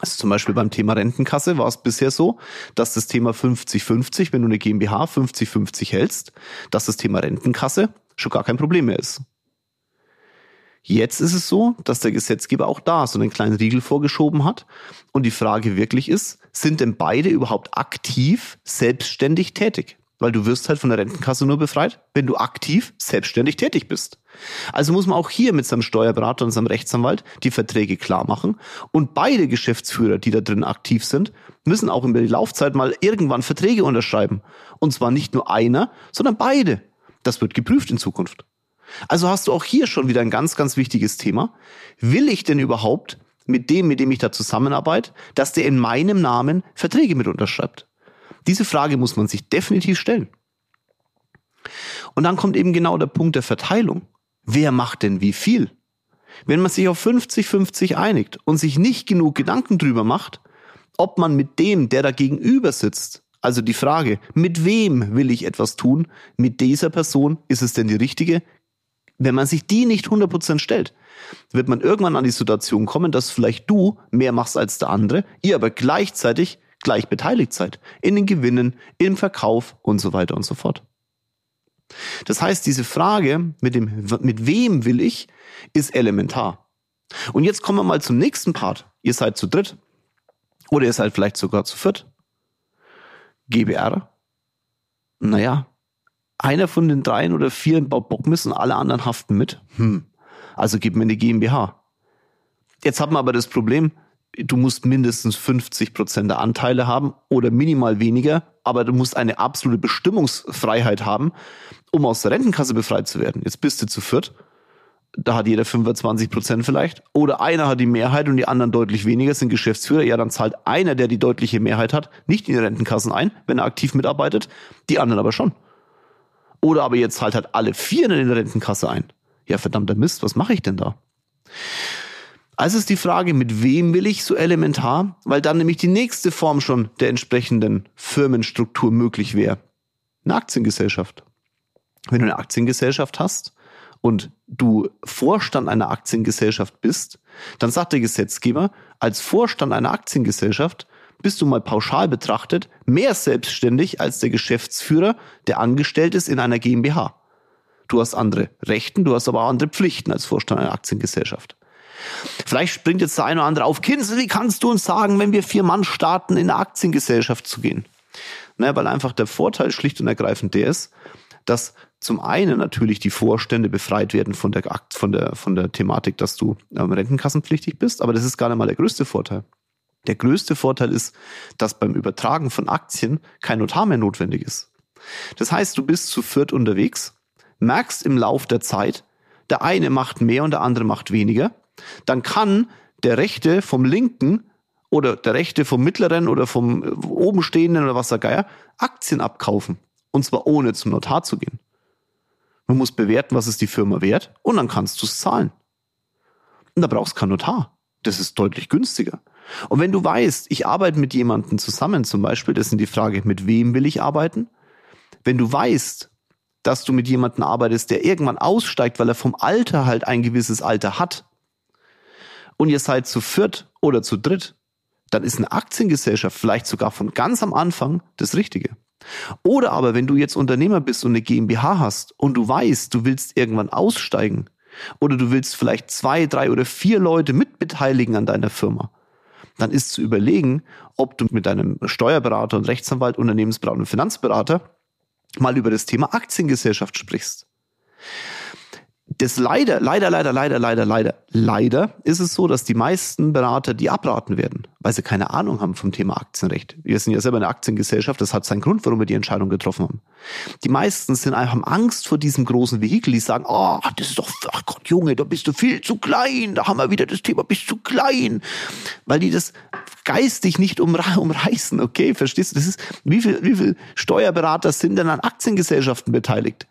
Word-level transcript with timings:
Also 0.00 0.16
zum 0.16 0.30
Beispiel 0.30 0.54
beim 0.54 0.70
Thema 0.70 0.92
Rentenkasse 0.92 1.58
war 1.58 1.66
es 1.66 1.82
bisher 1.82 2.10
so, 2.10 2.38
dass 2.74 2.94
das 2.94 3.08
Thema 3.08 3.32
50-50, 3.32 4.32
wenn 4.32 4.42
du 4.42 4.46
eine 4.46 4.58
GmbH 4.58 5.04
50-50 5.04 5.90
hältst, 5.90 6.32
dass 6.70 6.86
das 6.86 6.96
Thema 6.96 7.18
Rentenkasse 7.18 7.92
schon 8.16 8.30
gar 8.30 8.44
kein 8.44 8.56
Problem 8.56 8.86
mehr 8.86 8.98
ist. 8.98 9.22
Jetzt 10.82 11.20
ist 11.20 11.34
es 11.34 11.48
so, 11.48 11.74
dass 11.84 12.00
der 12.00 12.12
Gesetzgeber 12.12 12.66
auch 12.66 12.80
da 12.80 13.06
so 13.06 13.18
einen 13.18 13.30
kleinen 13.30 13.56
Riegel 13.56 13.80
vorgeschoben 13.80 14.44
hat. 14.44 14.64
Und 15.12 15.24
die 15.24 15.30
Frage 15.30 15.76
wirklich 15.76 16.08
ist, 16.08 16.38
sind 16.52 16.80
denn 16.80 16.96
beide 16.96 17.28
überhaupt 17.28 17.76
aktiv 17.76 18.58
selbstständig 18.64 19.52
tätig? 19.52 19.97
Weil 20.18 20.32
du 20.32 20.46
wirst 20.46 20.68
halt 20.68 20.80
von 20.80 20.90
der 20.90 20.98
Rentenkasse 20.98 21.46
nur 21.46 21.58
befreit, 21.58 22.00
wenn 22.12 22.26
du 22.26 22.36
aktiv 22.36 22.92
selbstständig 22.98 23.56
tätig 23.56 23.86
bist. 23.86 24.18
Also 24.72 24.92
muss 24.92 25.06
man 25.06 25.16
auch 25.16 25.30
hier 25.30 25.52
mit 25.52 25.64
seinem 25.64 25.82
Steuerberater 25.82 26.44
und 26.44 26.50
seinem 26.50 26.66
Rechtsanwalt 26.66 27.22
die 27.44 27.52
Verträge 27.52 27.96
klar 27.96 28.26
machen. 28.26 28.58
Und 28.90 29.14
beide 29.14 29.46
Geschäftsführer, 29.46 30.18
die 30.18 30.30
da 30.30 30.40
drin 30.40 30.64
aktiv 30.64 31.04
sind, 31.04 31.32
müssen 31.64 31.88
auch 31.88 32.04
über 32.04 32.20
die 32.20 32.26
Laufzeit 32.26 32.74
mal 32.74 32.94
irgendwann 33.00 33.42
Verträge 33.42 33.84
unterschreiben. 33.84 34.42
Und 34.80 34.92
zwar 34.92 35.10
nicht 35.10 35.34
nur 35.34 35.50
einer, 35.50 35.92
sondern 36.12 36.36
beide. 36.36 36.82
Das 37.22 37.40
wird 37.40 37.54
geprüft 37.54 37.90
in 37.90 37.98
Zukunft. 37.98 38.44
Also 39.08 39.28
hast 39.28 39.46
du 39.46 39.52
auch 39.52 39.64
hier 39.64 39.86
schon 39.86 40.08
wieder 40.08 40.20
ein 40.20 40.30
ganz, 40.30 40.56
ganz 40.56 40.76
wichtiges 40.76 41.16
Thema. 41.16 41.54
Will 42.00 42.28
ich 42.28 42.44
denn 42.44 42.58
überhaupt 42.58 43.18
mit 43.46 43.70
dem, 43.70 43.88
mit 43.88 44.00
dem 44.00 44.10
ich 44.10 44.18
da 44.18 44.32
zusammenarbeite, 44.32 45.12
dass 45.34 45.52
der 45.52 45.66
in 45.66 45.78
meinem 45.78 46.20
Namen 46.20 46.62
Verträge 46.74 47.14
mit 47.14 47.26
unterschreibt? 47.26 47.87
Diese 48.48 48.64
Frage 48.64 48.96
muss 48.96 49.16
man 49.16 49.28
sich 49.28 49.48
definitiv 49.48 49.98
stellen. 49.98 50.28
Und 52.14 52.24
dann 52.24 52.36
kommt 52.36 52.56
eben 52.56 52.72
genau 52.72 52.96
der 52.96 53.06
Punkt 53.06 53.36
der 53.36 53.42
Verteilung. 53.42 54.02
Wer 54.42 54.72
macht 54.72 55.02
denn 55.02 55.20
wie 55.20 55.34
viel? 55.34 55.70
Wenn 56.46 56.60
man 56.60 56.70
sich 56.70 56.88
auf 56.88 57.04
50-50 57.04 57.96
einigt 57.96 58.38
und 58.44 58.56
sich 58.56 58.78
nicht 58.78 59.06
genug 59.06 59.34
Gedanken 59.34 59.76
drüber 59.76 60.02
macht, 60.02 60.40
ob 60.96 61.18
man 61.18 61.36
mit 61.36 61.58
dem, 61.58 61.90
der 61.90 62.02
da 62.02 62.10
gegenüber 62.10 62.72
sitzt, 62.72 63.22
also 63.42 63.60
die 63.60 63.74
Frage, 63.74 64.18
mit 64.34 64.64
wem 64.64 65.14
will 65.14 65.30
ich 65.30 65.44
etwas 65.44 65.76
tun, 65.76 66.08
mit 66.38 66.60
dieser 66.60 66.88
Person, 66.88 67.38
ist 67.48 67.62
es 67.62 67.74
denn 67.74 67.88
die 67.88 67.96
richtige? 67.96 68.42
Wenn 69.18 69.34
man 69.34 69.46
sich 69.46 69.66
die 69.66 69.84
nicht 69.84 70.06
100% 70.06 70.58
stellt, 70.58 70.94
wird 71.52 71.68
man 71.68 71.82
irgendwann 71.82 72.16
an 72.16 72.24
die 72.24 72.30
Situation 72.30 72.86
kommen, 72.86 73.12
dass 73.12 73.30
vielleicht 73.30 73.68
du 73.68 73.98
mehr 74.10 74.32
machst 74.32 74.56
als 74.56 74.78
der 74.78 74.88
andere, 74.88 75.24
ihr 75.42 75.54
aber 75.54 75.70
gleichzeitig 75.70 76.58
gleich 76.82 77.08
beteiligt 77.08 77.52
seid. 77.52 77.80
In 78.02 78.16
den 78.16 78.26
Gewinnen, 78.26 78.74
im 78.98 79.16
Verkauf 79.16 79.76
und 79.82 79.98
so 79.98 80.12
weiter 80.12 80.36
und 80.36 80.44
so 80.44 80.54
fort. 80.54 80.84
Das 82.26 82.42
heißt, 82.42 82.66
diese 82.66 82.84
Frage 82.84 83.54
mit 83.60 83.74
dem, 83.74 84.06
mit 84.20 84.46
wem 84.46 84.84
will 84.84 85.00
ich, 85.00 85.28
ist 85.72 85.94
elementar. 85.94 86.68
Und 87.32 87.44
jetzt 87.44 87.62
kommen 87.62 87.78
wir 87.78 87.84
mal 87.84 88.02
zum 88.02 88.18
nächsten 88.18 88.52
Part. 88.52 88.86
Ihr 89.02 89.14
seid 89.14 89.36
zu 89.36 89.46
dritt. 89.46 89.76
Oder 90.70 90.86
ihr 90.86 90.92
seid 90.92 91.14
vielleicht 91.14 91.38
sogar 91.38 91.64
zu 91.64 91.76
viert. 91.76 92.06
GBR. 93.48 94.12
Naja, 95.20 95.66
einer 96.36 96.68
von 96.68 96.88
den 96.88 97.02
dreien 97.02 97.32
oder 97.32 97.50
vier 97.50 97.80
baut 97.80 98.08
Bock 98.08 98.26
müssen, 98.26 98.52
alle 98.52 98.76
anderen 98.76 99.04
haften 99.04 99.36
mit. 99.36 99.60
Hm. 99.76 100.04
Also 100.54 100.78
gib 100.78 100.94
mir 100.94 101.02
eine 101.02 101.16
GmbH. 101.16 101.82
Jetzt 102.84 103.00
haben 103.00 103.12
wir 103.12 103.18
aber 103.18 103.32
das 103.32 103.48
Problem, 103.48 103.92
du 104.36 104.56
musst 104.56 104.84
mindestens 104.84 105.36
50 105.36 105.94
Prozent 105.94 106.30
der 106.30 106.38
Anteile 106.38 106.86
haben 106.86 107.14
oder 107.28 107.50
minimal 107.50 108.00
weniger, 108.00 108.44
aber 108.64 108.84
du 108.84 108.92
musst 108.92 109.16
eine 109.16 109.38
absolute 109.38 109.78
Bestimmungsfreiheit 109.78 111.04
haben, 111.04 111.32
um 111.90 112.04
aus 112.06 112.22
der 112.22 112.32
Rentenkasse 112.32 112.74
befreit 112.74 113.08
zu 113.08 113.20
werden. 113.20 113.42
Jetzt 113.44 113.60
bist 113.60 113.82
du 113.82 113.86
zu 113.86 114.00
viert, 114.00 114.34
da 115.16 115.34
hat 115.34 115.48
jeder 115.48 115.64
25 115.64 116.30
Prozent 116.30 116.64
vielleicht, 116.64 117.02
oder 117.12 117.40
einer 117.40 117.66
hat 117.66 117.80
die 117.80 117.86
Mehrheit 117.86 118.28
und 118.28 118.36
die 118.36 118.46
anderen 118.46 118.70
deutlich 118.70 119.06
weniger, 119.06 119.34
sind 119.34 119.48
Geschäftsführer, 119.48 120.02
ja, 120.02 120.16
dann 120.16 120.30
zahlt 120.30 120.54
einer, 120.66 120.94
der 120.94 121.08
die 121.08 121.18
deutliche 121.18 121.60
Mehrheit 121.60 121.92
hat, 121.92 122.10
nicht 122.26 122.48
in 122.48 122.54
die 122.54 122.60
Rentenkassen 122.60 123.10
ein, 123.10 123.32
wenn 123.46 123.58
er 123.58 123.64
aktiv 123.64 123.94
mitarbeitet, 123.94 124.48
die 124.90 124.98
anderen 124.98 125.18
aber 125.18 125.32
schon. 125.32 125.52
Oder 126.60 126.84
aber 126.84 126.96
jetzt 126.96 127.16
zahlt 127.16 127.34
halt 127.34 127.54
alle 127.54 127.72
vier 127.74 128.10
in 128.10 128.26
die 128.26 128.32
Rentenkasse 128.32 128.88
ein. 128.88 129.04
Ja, 129.46 129.58
verdammter 129.58 129.94
Mist, 129.94 130.22
was 130.22 130.36
mache 130.36 130.52
ich 130.52 130.62
denn 130.62 130.76
da? 130.76 130.96
Also 132.58 132.76
ist 132.76 132.90
die 132.90 132.96
Frage, 132.96 133.34
mit 133.34 133.62
wem 133.62 133.94
will 133.94 134.08
ich 134.08 134.24
so 134.24 134.34
elementar, 134.34 135.16
weil 135.24 135.40
dann 135.40 135.58
nämlich 135.58 135.76
die 135.76 135.86
nächste 135.86 136.32
Form 136.32 136.60
schon 136.60 136.90
der 136.98 137.08
entsprechenden 137.08 137.88
Firmenstruktur 137.94 138.90
möglich 138.90 139.36
wäre. 139.36 139.58
Eine 140.24 140.34
Aktiengesellschaft. 140.34 141.22
Wenn 142.10 142.18
du 142.18 142.24
eine 142.24 142.36
Aktiengesellschaft 142.36 143.20
hast 143.20 143.54
und 144.00 144.32
du 144.48 144.88
Vorstand 145.04 145.68
einer 145.68 145.88
Aktiengesellschaft 145.90 146.80
bist, 146.80 147.20
dann 147.60 147.70
sagt 147.70 147.92
der 147.92 148.00
Gesetzgeber, 148.00 148.72
als 148.98 149.20
Vorstand 149.20 149.72
einer 149.72 149.92
Aktiengesellschaft 149.92 150.88
bist 151.22 151.40
du 151.40 151.46
mal 151.46 151.60
pauschal 151.60 152.08
betrachtet 152.08 152.68
mehr 152.86 153.14
selbstständig 153.14 154.00
als 154.00 154.18
der 154.18 154.30
Geschäftsführer, 154.30 155.14
der 155.46 155.60
angestellt 155.60 156.16
ist 156.16 156.28
in 156.28 156.40
einer 156.40 156.58
GmbH. 156.58 157.14
Du 157.86 158.00
hast 158.00 158.14
andere 158.14 158.50
Rechten, 158.64 159.04
du 159.04 159.14
hast 159.14 159.28
aber 159.28 159.44
auch 159.44 159.48
andere 159.48 159.68
Pflichten 159.68 160.10
als 160.10 160.24
Vorstand 160.24 160.60
einer 160.60 160.72
Aktiengesellschaft. 160.72 161.57
Vielleicht 162.46 162.72
springt 162.72 163.00
jetzt 163.00 163.18
der 163.18 163.24
eine 163.24 163.40
oder 163.40 163.48
andere 163.48 163.64
auf, 163.64 163.80
Kinsey, 163.80 164.16
wie 164.18 164.26
kannst 164.26 164.62
du 164.62 164.70
uns 164.70 164.84
sagen, 164.84 165.18
wenn 165.18 165.32
wir 165.32 165.42
vier 165.42 165.62
Mann 165.62 165.84
starten, 165.84 166.36
in 166.36 166.50
eine 166.50 166.58
Aktiengesellschaft 166.58 167.46
zu 167.46 167.60
gehen? 167.60 167.84
Naja, 168.56 168.74
weil 168.76 168.86
einfach 168.86 169.12
der 169.12 169.26
Vorteil 169.26 169.70
schlicht 169.70 170.00
und 170.00 170.08
ergreifend 170.08 170.54
der 170.54 170.66
ist, 170.68 170.92
dass 171.44 171.74
zum 172.00 172.20
einen 172.20 172.58
natürlich 172.58 173.00
die 173.00 173.10
Vorstände 173.10 173.68
befreit 173.68 174.14
werden 174.14 174.34
von 174.34 174.52
der, 174.52 174.64
von 174.90 175.12
der, 175.12 175.34
von 175.34 175.54
der 175.54 175.72
Thematik, 175.72 176.16
dass 176.16 176.36
du 176.36 176.56
ähm, 176.76 176.92
rentenkassenpflichtig 176.92 177.78
bist, 177.78 178.02
aber 178.02 178.12
das 178.12 178.24
ist 178.24 178.36
gar 178.36 178.48
nicht 178.48 178.58
mal 178.58 178.66
der 178.66 178.76
größte 178.76 179.04
Vorteil. 179.04 179.44
Der 180.06 180.14
größte 180.14 180.54
Vorteil 180.54 180.92
ist, 180.92 181.14
dass 181.56 181.78
beim 181.78 181.94
Übertragen 181.94 182.50
von 182.50 182.68
Aktien 182.68 183.20
kein 183.40 183.58
Notar 183.58 183.86
mehr 183.86 183.98
notwendig 183.98 184.42
ist. 184.42 184.70
Das 185.36 185.50
heißt, 185.50 185.76
du 185.76 185.84
bist 185.84 186.08
zu 186.08 186.22
viert 186.22 186.52
unterwegs, 186.52 187.14
merkst 187.58 188.04
im 188.04 188.16
Lauf 188.16 188.46
der 188.46 188.60
Zeit, 188.60 189.04
der 189.50 189.62
eine 189.62 189.90
macht 189.90 190.20
mehr 190.20 190.44
und 190.44 190.52
der 190.52 190.60
andere 190.60 190.84
macht 190.84 191.10
weniger, 191.10 191.54
dann 192.06 192.22
kann 192.22 192.68
der 193.02 193.18
Rechte 193.18 193.62
vom 193.62 193.84
Linken 193.84 194.44
oder 194.90 195.16
der 195.16 195.34
Rechte 195.34 195.64
vom 195.64 195.82
Mittleren 195.82 196.28
oder 196.28 196.46
vom 196.46 196.82
äh, 196.82 196.88
Obenstehenden 197.06 197.84
oder 197.84 197.94
was 197.94 198.08
der 198.08 198.18
Geier 198.18 198.46
Aktien 198.78 199.20
abkaufen. 199.20 199.78
Und 200.10 200.24
zwar 200.24 200.46
ohne 200.46 200.72
zum 200.72 200.92
Notar 200.92 201.22
zu 201.22 201.38
gehen. 201.38 201.58
Man 202.66 202.78
muss 202.78 202.92
bewerten, 202.92 203.34
was 203.34 203.46
ist 203.46 203.60
die 203.60 203.66
Firma 203.66 204.00
wert 204.00 204.32
und 204.42 204.56
dann 204.56 204.68
kannst 204.68 205.00
du 205.02 205.06
es 205.06 205.18
zahlen. 205.20 205.52
Und 206.74 206.82
da 206.82 206.86
brauchst 206.86 207.16
du 207.16 207.20
keinen 207.20 207.30
Notar. 207.30 207.76
Das 208.02 208.20
ist 208.20 208.38
deutlich 208.38 208.68
günstiger. 208.68 209.20
Und 209.68 209.80
wenn 209.80 209.92
du 209.92 210.04
weißt, 210.04 210.46
ich 210.50 210.66
arbeite 210.66 210.98
mit 210.98 211.14
jemandem 211.14 211.58
zusammen 211.58 212.04
zum 212.04 212.22
Beispiel, 212.22 212.54
das 212.54 212.68
ist 212.68 212.78
die 212.78 212.86
Frage, 212.86 213.22
mit 213.24 213.46
wem 213.46 213.74
will 213.74 213.86
ich 213.86 214.02
arbeiten? 214.02 214.48
Wenn 215.24 215.38
du 215.38 215.50
weißt, 215.50 216.10
dass 216.62 216.84
du 216.84 216.92
mit 216.92 217.08
jemandem 217.08 217.44
arbeitest, 217.44 217.90
der 217.90 218.04
irgendwann 218.04 218.38
aussteigt, 218.38 218.98
weil 218.98 219.08
er 219.08 219.14
vom 219.14 219.34
Alter 219.34 219.86
halt 219.86 220.06
ein 220.06 220.22
gewisses 220.22 220.62
Alter 220.62 220.98
hat, 220.98 221.27
und 222.58 222.68
ihr 222.68 222.78
seid 222.78 223.06
zu 223.06 223.22
viert 223.22 223.70
oder 223.80 224.02
zu 224.02 224.18
dritt, 224.18 224.56
dann 225.10 225.24
ist 225.24 225.38
eine 225.38 225.50
Aktiengesellschaft 225.50 226.36
vielleicht 226.36 226.66
sogar 226.66 226.90
von 226.90 227.12
ganz 227.12 227.42
am 227.42 227.54
Anfang 227.54 228.02
das 228.16 228.34
Richtige. 228.34 228.76
Oder 229.42 229.72
aber, 229.72 229.94
wenn 229.94 230.06
du 230.06 230.16
jetzt 230.16 230.36
Unternehmer 230.36 230.80
bist 230.80 231.04
und 231.04 231.12
eine 231.12 231.22
GmbH 231.22 231.78
hast 231.78 232.12
und 232.18 232.34
du 232.34 232.46
weißt, 232.46 232.92
du 232.92 233.04
willst 233.06 233.38
irgendwann 233.38 233.70
aussteigen 233.70 234.46
oder 235.00 235.16
du 235.16 235.30
willst 235.30 235.56
vielleicht 235.56 235.90
zwei, 235.90 236.26
drei 236.26 236.50
oder 236.50 236.66
vier 236.66 236.98
Leute 236.98 237.32
mitbeteiligen 237.32 238.16
an 238.16 238.26
deiner 238.26 238.50
Firma, 238.50 238.90
dann 239.56 239.70
ist 239.70 239.92
zu 239.92 240.02
überlegen, 240.02 240.62
ob 240.96 241.16
du 241.16 241.26
mit 241.30 241.46
deinem 241.46 241.78
Steuerberater 241.84 242.58
und 242.58 242.68
Rechtsanwalt, 242.68 243.16
Unternehmensberater 243.16 243.78
und 243.78 243.86
Finanzberater 243.86 244.76
mal 245.38 245.56
über 245.56 245.70
das 245.70 245.86
Thema 245.86 246.12
Aktiengesellschaft 246.12 246.98
sprichst 246.98 247.46
das 249.18 249.36
leider, 249.36 249.80
leider, 249.80 250.10
leider, 250.10 250.32
leider, 250.32 250.58
leider, 250.60 250.86
leider, 250.86 251.14
leider 251.30 251.94
ist 252.04 252.20
es 252.20 252.34
so, 252.34 252.46
dass 252.46 252.62
die 252.62 252.74
meisten 252.74 253.32
Berater 253.32 253.74
die 253.74 253.90
abraten 253.90 254.38
werden, 254.38 254.68
weil 254.78 254.92
sie 254.92 255.02
keine 255.02 255.30
Ahnung 255.30 255.60
haben 255.60 255.74
vom 255.74 255.90
Thema 255.90 256.16
Aktienrecht. 256.16 256.76
Wir 256.84 257.00
sind 257.00 257.14
ja 257.14 257.20
selber 257.20 257.38
eine 257.38 257.48
Aktiengesellschaft, 257.48 258.20
das 258.20 258.32
hat 258.32 258.44
seinen 258.44 258.60
Grund, 258.60 258.86
warum 258.86 259.00
wir 259.00 259.06
die 259.06 259.14
Entscheidung 259.14 259.48
getroffen 259.48 259.84
haben. 259.84 260.00
Die 260.62 260.68
meisten 260.68 261.16
sind 261.16 261.34
einfach 261.34 261.48
haben 261.48 261.64
Angst 261.64 262.06
vor 262.06 262.18
diesem 262.18 262.44
großen 262.44 262.80
Vehikel, 262.80 263.12
die 263.12 263.20
sagen, 263.20 263.44
oh, 263.48 263.78
das 263.96 264.10
ist 264.10 264.18
doch, 264.18 264.30
ach 264.52 264.66
Gott, 264.66 264.88
Junge, 264.88 265.16
da 265.16 265.24
bist 265.24 265.46
du 265.48 265.52
viel 265.52 265.80
zu 265.80 265.96
klein, 265.96 266.54
da 266.54 266.66
haben 266.68 266.78
wir 266.78 266.90
wieder 266.90 267.06
das 267.06 267.22
Thema, 267.22 267.42
bist 267.42 267.68
du 267.70 267.76
klein, 267.76 268.42
weil 269.06 269.18
die 269.18 269.30
das 269.30 269.52
geistig 270.04 270.58
nicht 270.58 270.80
umreißen, 270.80 271.80
okay, 271.80 272.14
verstehst 272.14 272.52
du? 272.52 272.54
Das 272.56 272.66
ist, 272.66 272.80
wie 273.04 273.20
viel, 273.20 273.42
wie 273.42 273.56
viel 273.56 273.76
Steuerberater 273.94 274.72
sind 274.72 274.96
denn 274.96 275.08
an 275.08 275.20
Aktiengesellschaften 275.20 276.12
beteiligt? 276.12 276.66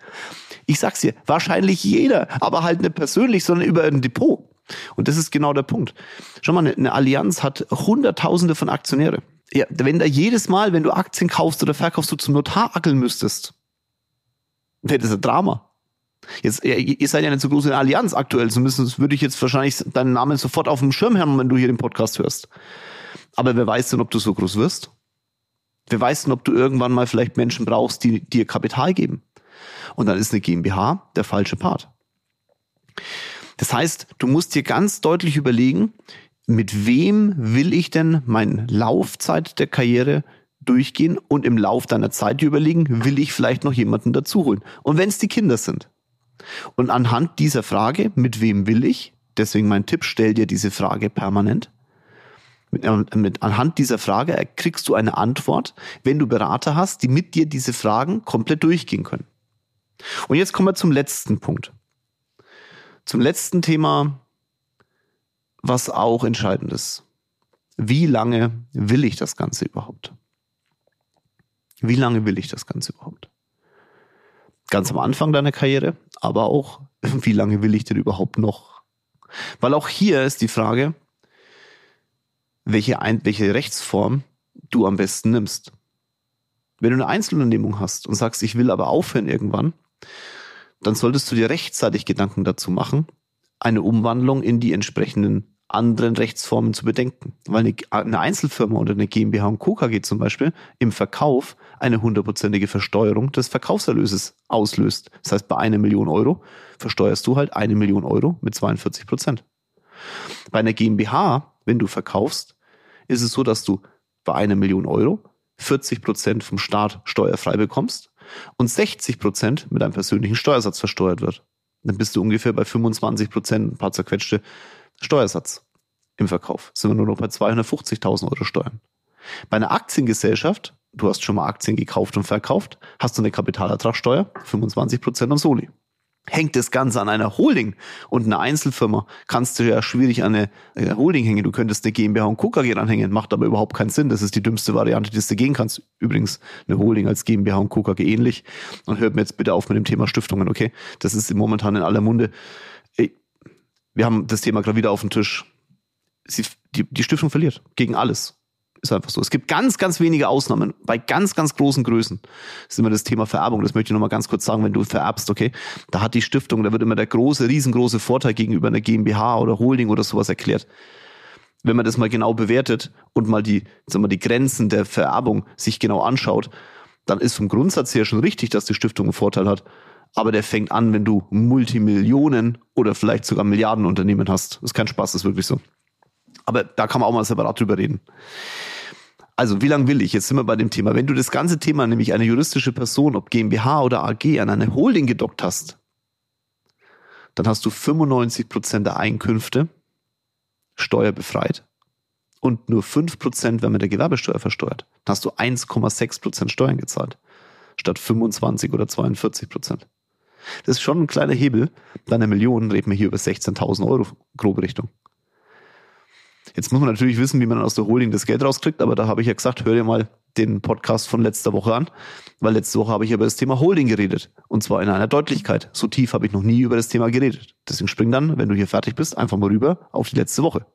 Ich 0.68 0.80
sag's 0.80 1.02
dir, 1.02 1.16
wahrscheinlich 1.26 1.84
jeder, 1.84 2.28
aber 2.42 2.62
halt 2.62 2.82
nicht 2.82 2.94
persönlich, 2.94 3.44
sondern 3.44 3.68
über 3.68 3.84
ein 3.84 4.02
Depot. 4.02 4.48
Und 4.96 5.08
das 5.08 5.18
ist 5.18 5.32
genau 5.32 5.54
der 5.54 5.64
Punkt. 5.64 5.96
Schau 6.42 6.54
mal, 6.54 6.68
eine 6.68 6.92
Allianz 6.92 7.42
hat 7.42 7.66
Hunderttausende 7.72 8.54
von 8.54 8.70
Aktionäre. 8.70 9.24
Ja, 9.54 9.66
wenn 9.70 9.98
da 9.98 10.06
jedes 10.06 10.50
Mal, 10.50 10.74
wenn 10.74 10.84
du 10.84 10.92
Aktien 10.92 11.30
kaufst 11.30 11.64
oder 11.64 11.74
verkaufst, 11.74 12.12
du 12.12 12.18
zum 12.18 12.34
Notar 12.34 12.76
ackeln 12.76 13.00
müsstest, 13.00 13.54
wäre 14.82 15.00
das 15.00 15.12
ein 15.12 15.22
Drama. 15.22 15.70
Jetzt, 16.44 16.66
ihr 16.66 17.08
seid 17.08 17.24
ja 17.24 17.30
nicht 17.30 17.42
so 17.42 17.48
groß 17.48 17.66
in 17.66 17.70
der 17.70 17.80
Allianz 17.80 18.14
aktuell, 18.14 18.52
zumindest 18.52 19.00
würde 19.00 19.16
ich 19.16 19.22
jetzt 19.22 19.42
wahrscheinlich 19.42 19.82
deinen 19.94 20.12
Namen 20.12 20.36
sofort 20.36 20.68
auf 20.68 20.80
dem 20.80 20.92
Schirm 20.92 21.18
haben, 21.18 21.38
wenn 21.38 21.48
du 21.48 21.56
hier 21.56 21.68
den 21.68 21.78
Podcast 21.78 22.20
hörst. 22.20 22.50
Aber 23.38 23.56
wer 23.56 23.66
weiß 23.68 23.90
denn, 23.92 24.02
ob 24.02 24.12
du 24.12 24.20
so 24.20 24.34
groß 24.34 24.58
wirst? 24.58 24.92
Wer 25.90 26.02
weiß 26.02 26.24
denn, 26.24 26.34
ob 26.34 26.44
du 26.44 26.54
irgendwann 26.54 26.92
mal 26.92 27.08
vielleicht 27.08 27.38
Menschen 27.38 27.66
brauchst, 27.66 28.04
die 28.04 28.20
dir 28.20 28.46
Kapital 28.46 28.94
geben? 28.94 29.22
Und 29.96 30.08
dann 30.08 30.18
ist 30.18 30.32
eine 30.32 30.42
GmbH 30.42 31.10
der 31.16 31.24
falsche 31.24 31.56
Part. 31.56 31.90
Das 33.58 33.74
heißt, 33.74 34.08
du 34.20 34.28
musst 34.28 34.56
dir 34.56 34.64
ganz 34.64 35.02
deutlich 35.02 35.36
überlegen, 35.36 35.94
mit 36.46 36.86
wem 36.86 37.34
will 37.38 37.74
ich 37.74 37.90
denn 37.90 38.22
meine 38.26 38.66
Laufzeit 38.70 39.60
der 39.60 39.68
Karriere 39.68 40.24
durchgehen 40.62 41.18
und 41.18 41.46
im 41.46 41.58
Lauf 41.58 41.88
deiner 41.88 42.12
Zeit 42.12 42.42
überlegen, 42.42 43.04
will 43.06 43.20
ich 43.20 43.34
vielleicht 43.34 43.64
noch 43.64 43.74
jemanden 43.74 44.14
dazuholen? 44.14 44.64
Und 44.84 44.98
wenn 44.98 45.10
es 45.10 45.18
die 45.18 45.28
Kinder 45.28 45.58
sind. 45.58 45.90
Und 46.76 46.90
anhand 46.90 47.40
dieser 47.40 47.64
Frage, 47.64 48.12
mit 48.16 48.42
wem 48.42 48.68
will 48.68 48.86
ich, 48.86 49.14
deswegen 49.38 49.68
mein 49.68 49.86
Tipp, 49.86 50.04
stell 50.04 50.34
dir 50.34 50.46
diese 50.46 50.72
Frage 50.72 51.10
permanent. 51.10 51.72
Mit, 52.70 52.86
äh, 52.86 53.06
mit, 53.16 53.44
anhand 53.44 53.78
dieser 53.78 53.98
Frage 53.98 54.48
kriegst 54.56 54.88
du 54.88 54.96
eine 54.96 55.18
Antwort, 55.18 55.74
wenn 56.04 56.20
du 56.20 56.28
Berater 56.28 56.76
hast, 56.76 57.02
die 57.04 57.08
mit 57.08 57.34
dir 57.34 57.46
diese 57.46 57.74
Fragen 57.74 58.24
komplett 58.26 58.64
durchgehen 58.64 59.04
können. 59.04 59.26
Und 60.28 60.38
jetzt 60.38 60.54
kommen 60.54 60.68
wir 60.68 60.76
zum 60.76 60.92
letzten 60.92 61.40
Punkt. 61.40 61.74
Zum 63.06 63.22
letzten 63.22 63.62
Thema, 63.62 64.20
was 65.62 65.90
auch 65.90 66.24
entscheidend 66.24 66.72
ist. 66.74 67.04
Wie 67.78 68.06
lange 68.06 68.52
will 68.74 69.04
ich 69.04 69.16
das 69.16 69.36
Ganze 69.36 69.66
überhaupt? 69.66 70.14
Wie 71.80 71.96
lange 71.96 72.26
will 72.26 72.40
ich 72.40 72.48
das 72.48 72.66
Ganze 72.66 72.92
überhaupt? 72.94 73.30
Ganz 74.70 74.92
am 74.92 74.98
Anfang 74.98 75.32
deiner 75.32 75.52
Karriere, 75.52 75.96
aber 76.20 76.46
auch, 76.46 76.82
wie 77.02 77.34
lange 77.34 77.62
will 77.62 77.76
ich 77.76 77.86
denn 77.86 77.98
überhaupt 77.98 78.38
noch? 78.38 78.82
Weil 79.60 79.74
auch 79.74 79.88
hier 79.88 80.24
ist 80.24 80.42
die 80.42 80.48
Frage, 80.48 80.94
welche, 82.66 83.02
Ein 83.02 83.24
welche 83.24 83.54
Rechtsform 83.54 84.24
du 84.70 84.86
am 84.88 84.98
besten 84.98 85.32
nimmst. 85.32 85.72
Wenn 86.80 86.92
du 86.92 86.96
eine 86.96 87.08
Einzelunternehmung 87.08 87.80
hast 87.80 88.08
und 88.08 88.16
sagst, 88.16 88.44
ich 88.44 88.56
will 88.56 88.72
aber 88.72 88.88
aufhören 88.88 89.30
irgendwann, 89.30 89.74
dann 90.82 90.96
solltest 90.96 91.32
du 91.32 91.36
dir 91.36 91.50
rechtzeitig 91.50 92.06
Gedanken 92.06 92.44
dazu 92.44 92.72
machen, 92.72 93.08
eine 93.60 93.82
Umwandlung 93.82 94.44
in 94.44 94.60
die 94.60 94.74
entsprechenden 94.74 95.58
anderen 95.68 96.16
Rechtsformen 96.16 96.74
zu 96.74 96.86
bedenken. 96.86 97.34
Weil 97.46 97.74
eine, 97.90 98.20
Einzelfirma 98.20 98.80
oder 98.80 98.94
eine 98.94 99.08
GmbH 99.08 99.48
und 99.48 99.60
Co. 99.60 99.76
KG 99.76 100.02
zum 100.02 100.18
Beispiel 100.18 100.54
im 100.80 100.92
Verkauf 100.92 101.58
eine 101.80 102.02
hundertprozentige 102.02 102.68
Versteuerung 102.68 103.32
des 103.32 103.50
Verkaufserlöses 103.50 104.36
auslöst. 104.48 105.12
Das 105.24 105.34
heißt, 105.34 105.48
bei 105.48 105.58
einer 105.58 105.78
Million 105.78 106.08
Euro 106.08 106.42
versteuerst 106.78 107.28
du 107.28 107.36
halt 107.36 107.54
eine 107.54 107.76
Million 107.76 108.06
Euro 108.06 108.38
mit 108.42 108.56
42 108.56 109.08
Prozent. 109.08 109.44
Bei 110.52 110.60
einer 110.60 110.74
GmbH, 110.74 111.54
wenn 111.66 111.80
du 111.80 111.88
verkaufst, 111.88 112.56
ist 113.08 113.22
es 113.22 113.32
so, 113.32 113.44
dass 113.44 113.64
du 113.64 113.82
bei 114.24 114.36
einer 114.36 114.56
Million 114.56 114.86
Euro 114.86 115.20
40 115.58 116.02
Prozent 116.02 116.44
vom 116.44 116.60
Staat 116.60 117.02
steuerfrei 117.04 117.58
bekommst 117.58 118.12
und 118.58 118.68
60 118.68 119.20
Prozent 119.20 119.72
mit 119.72 119.82
einem 119.84 119.94
persönlichen 119.94 120.36
Steuersatz 120.36 120.80
versteuert 120.80 121.22
wird. 121.22 121.44
Dann 121.84 121.98
bist 121.98 122.16
du 122.16 122.22
ungefähr 122.22 122.54
bei 122.54 122.66
25 122.66 123.30
Prozent, 123.30 123.74
ein 123.74 123.78
paar 123.78 123.92
zerquetschte 123.92 124.42
Steuersatz 125.02 125.66
im 126.18 126.28
Verkauf. 126.28 126.72
Sind 126.74 126.92
wir 126.92 126.96
nur 126.96 127.06
noch 127.06 127.18
bei 127.18 127.28
250.000 127.28 128.32
Euro 128.32 128.44
Steuern. 128.44 128.82
Bei 129.50 129.58
einer 129.58 129.72
Aktiengesellschaft, 129.72 130.76
du 130.94 131.10
hast 131.10 131.24
schon 131.24 131.36
mal 131.36 131.48
Aktien 131.48 131.76
gekauft 131.76 132.18
und 132.18 132.24
verkauft, 132.24 132.78
hast 133.00 133.18
du 133.18 133.22
eine 133.22 133.32
Kapitalertragssteuer, 133.32 134.32
25 134.44 135.02
Prozent 135.02 135.32
und 135.32 135.38
Soli 135.38 135.70
hängt 136.30 136.56
das 136.56 136.72
Ganze 136.72 137.02
an 137.02 137.10
einer 137.10 137.38
Holding 137.38 137.76
und 138.10 138.26
einer 138.26 138.40
Einzelfirma, 138.40 139.08
kannst 139.28 139.60
du 139.60 139.64
ja 139.64 139.82
schwierig 139.82 140.24
an 140.24 140.36
eine 140.76 140.98
Holding 140.98 141.26
hängen. 141.26 141.44
Du 141.44 141.52
könntest 141.52 141.86
eine 141.86 141.94
GmbH 141.94 142.26
und 142.26 142.38
Co. 142.38 142.50
KG 142.50 142.76
anhängen, 142.76 143.12
macht 143.12 143.34
aber 143.34 143.46
überhaupt 143.46 143.76
keinen 143.76 143.90
Sinn. 143.90 144.10
Das 144.10 144.22
ist 144.22 144.36
die 144.36 144.44
dümmste 144.44 144.74
Variante, 144.74 145.10
die 145.10 145.20
du 145.20 145.36
gehen 145.36 145.54
kannst. 145.54 145.82
Übrigens 146.00 146.40
eine 146.68 146.78
Holding 146.78 147.08
als 147.08 147.26
GmbH 147.26 147.58
und 147.58 147.70
Co. 147.70 147.84
KG 147.84 148.04
ähnlich. 148.04 148.44
Und 148.86 149.00
hört 149.00 149.16
mir 149.16 149.22
jetzt 149.22 149.38
bitte 149.38 149.54
auf 149.54 149.70
mit 149.70 149.78
dem 149.78 149.86
Thema 149.86 150.08
Stiftungen, 150.08 150.50
okay? 150.50 150.72
Das 151.00 151.14
ist 151.14 151.34
momentan 151.34 151.76
in 151.76 151.82
aller 151.82 152.02
Munde. 152.02 152.32
Wir 153.98 154.06
haben 154.06 154.28
das 154.28 154.42
Thema 154.42 154.62
gerade 154.62 154.78
wieder 154.78 154.92
auf 154.92 155.02
dem 155.02 155.10
Tisch. 155.10 155.46
Sie, 156.28 156.44
die, 156.76 156.86
die 156.92 157.04
Stiftung 157.04 157.32
verliert 157.32 157.64
gegen 157.76 157.96
alles. 157.96 158.37
Ist 158.82 158.92
einfach 158.92 159.10
so. 159.10 159.22
Es 159.22 159.30
gibt 159.30 159.48
ganz, 159.48 159.78
ganz 159.78 160.00
wenige 160.00 160.28
Ausnahmen 160.28 160.74
bei 160.86 160.98
ganz, 160.98 161.36
ganz 161.36 161.56
großen 161.56 161.84
Größen. 161.84 162.20
Das 162.22 162.76
ist 162.76 162.80
immer 162.80 162.90
das 162.90 163.04
Thema 163.04 163.26
Vererbung. 163.26 163.64
Das 163.64 163.74
möchte 163.74 163.90
ich 163.90 163.94
nochmal 163.94 164.10
ganz 164.10 164.30
kurz 164.30 164.46
sagen, 164.46 164.64
wenn 164.64 164.74
du 164.74 164.84
vererbst, 164.84 165.30
okay, 165.30 165.52
da 165.92 166.02
hat 166.02 166.14
die 166.14 166.22
Stiftung, 166.22 166.64
da 166.64 166.72
wird 166.72 166.84
immer 166.84 166.96
der 166.96 167.08
große, 167.08 167.48
riesengroße 167.48 168.00
Vorteil 168.00 168.34
gegenüber 168.34 168.68
einer 168.68 168.82
GmbH 168.82 169.40
oder 169.40 169.58
Holding 169.60 169.90
oder 169.90 170.04
sowas 170.04 170.30
erklärt. 170.30 170.68
Wenn 171.64 171.76
man 171.76 171.86
das 171.86 171.98
mal 171.98 172.08
genau 172.08 172.34
bewertet 172.34 172.92
und 173.14 173.28
mal 173.28 173.42
die, 173.42 173.64
sagen 173.88 174.04
wir, 174.04 174.10
die 174.10 174.20
Grenzen 174.20 174.70
der 174.70 174.86
Vererbung 174.86 175.46
sich 175.56 175.80
genau 175.80 176.02
anschaut, 176.02 176.50
dann 177.06 177.20
ist 177.20 177.36
vom 177.36 177.48
Grundsatz 177.48 177.96
her 177.96 178.06
schon 178.06 178.20
richtig, 178.20 178.52
dass 178.52 178.66
die 178.66 178.74
Stiftung 178.76 179.08
einen 179.08 179.14
Vorteil 179.14 179.48
hat. 179.48 179.64
aber 180.16 180.32
der 180.32 180.44
fängt 180.44 180.72
an, 180.72 180.94
wenn 180.94 181.06
du 181.06 181.24
Multimillionen 181.30 182.58
oder 182.76 182.96
vielleicht 182.96 183.26
sogar 183.26 183.44
Milliardenunternehmen 183.44 184.28
hast. 184.30 184.56
Das 184.56 184.64
ist 184.64 184.74
kein 184.74 184.88
Spaß, 184.88 185.12
das 185.12 185.22
ist 185.22 185.26
wirklich 185.26 185.46
so. 185.46 185.60
Aber 186.48 186.64
da 186.64 186.88
kann 186.88 187.02
man 187.02 187.10
auch 187.10 187.14
mal 187.14 187.26
separat 187.26 187.60
drüber 187.60 187.78
reden. 187.78 188.00
Also, 189.36 189.62
wie 189.62 189.68
lange 189.68 189.88
will 189.88 190.02
ich? 190.02 190.14
Jetzt 190.14 190.30
sind 190.30 190.38
wir 190.38 190.46
bei 190.46 190.56
dem 190.56 190.70
Thema. 190.70 190.96
Wenn 190.96 191.06
du 191.06 191.14
das 191.14 191.30
ganze 191.30 191.60
Thema, 191.60 191.86
nämlich 191.86 192.14
eine 192.14 192.24
juristische 192.24 192.72
Person, 192.72 193.18
ob 193.18 193.30
GmbH 193.30 193.82
oder 193.82 194.04
AG, 194.06 194.40
an 194.40 194.50
eine 194.50 194.74
Holding 194.74 195.06
gedockt 195.08 195.44
hast, 195.44 195.78
dann 197.36 197.48
hast 197.48 197.66
du 197.66 197.70
95 197.70 198.48
Prozent 198.48 198.88
der 198.88 198.98
Einkünfte 198.98 199.68
steuerbefreit 200.76 201.66
und 202.40 202.70
nur 202.70 202.82
5 202.82 203.20
Prozent, 203.20 203.62
wenn 203.62 203.74
man 203.74 203.80
der 203.80 203.90
Gewerbesteuer 203.90 204.40
versteuert. 204.40 204.88
Dann 205.04 205.12
hast 205.12 205.26
du 205.26 205.32
1,6 205.32 206.22
Prozent 206.22 206.52
Steuern 206.52 206.78
gezahlt, 206.78 207.18
statt 207.76 208.00
25 208.00 208.72
oder 208.72 208.88
42 208.88 209.50
Prozent. 209.50 209.88
Das 210.66 210.78
ist 210.78 210.82
schon 210.82 211.02
ein 211.02 211.08
kleiner 211.08 211.34
Hebel. 211.34 211.70
Bei 212.06 212.16
einer 212.16 212.28
Million 212.28 212.72
reden 212.72 212.90
wir 212.90 212.98
hier 212.98 213.08
über 213.08 213.18
16.000 213.18 213.86
Euro, 213.86 214.08
grobe 214.38 214.62
Richtung. 214.62 214.88
Jetzt 216.58 216.72
muss 216.72 216.82
man 216.82 216.90
natürlich 216.90 217.18
wissen, 217.18 217.40
wie 217.40 217.46
man 217.46 217.62
aus 217.62 217.76
der 217.76 217.86
Holding 217.86 218.10
das 218.10 218.26
Geld 218.26 218.44
rauskriegt, 218.44 218.82
aber 218.82 218.96
da 218.96 219.06
habe 219.06 219.22
ich 219.22 219.28
ja 219.28 219.34
gesagt, 219.34 219.64
hör 219.64 219.76
dir 219.76 219.84
mal 219.84 220.10
den 220.38 220.60
Podcast 220.60 221.08
von 221.08 221.22
letzter 221.22 221.54
Woche 221.54 221.76
an, 221.76 221.88
weil 222.40 222.54
letzte 222.54 222.80
Woche 222.80 222.92
habe 222.92 223.06
ich 223.06 223.12
über 223.12 223.26
das 223.26 223.36
Thema 223.36 223.60
Holding 223.60 223.88
geredet 223.88 224.32
und 224.48 224.64
zwar 224.64 224.82
in 224.82 224.90
einer 224.90 225.06
Deutlichkeit. 225.06 225.70
So 225.72 225.86
tief 225.86 226.14
habe 226.14 226.26
ich 226.26 226.32
noch 226.32 226.42
nie 226.42 226.62
über 226.62 226.76
das 226.76 226.88
Thema 226.88 227.12
geredet. 227.12 227.54
Deswegen 227.70 227.88
spring 227.88 228.12
dann, 228.12 228.40
wenn 228.40 228.50
du 228.50 228.56
hier 228.56 228.66
fertig 228.66 228.96
bist, 228.96 229.20
einfach 229.20 229.38
mal 229.38 229.52
rüber 229.52 229.88
auf 229.92 230.10
die 230.10 230.16
letzte 230.16 230.42
Woche. 230.42 230.66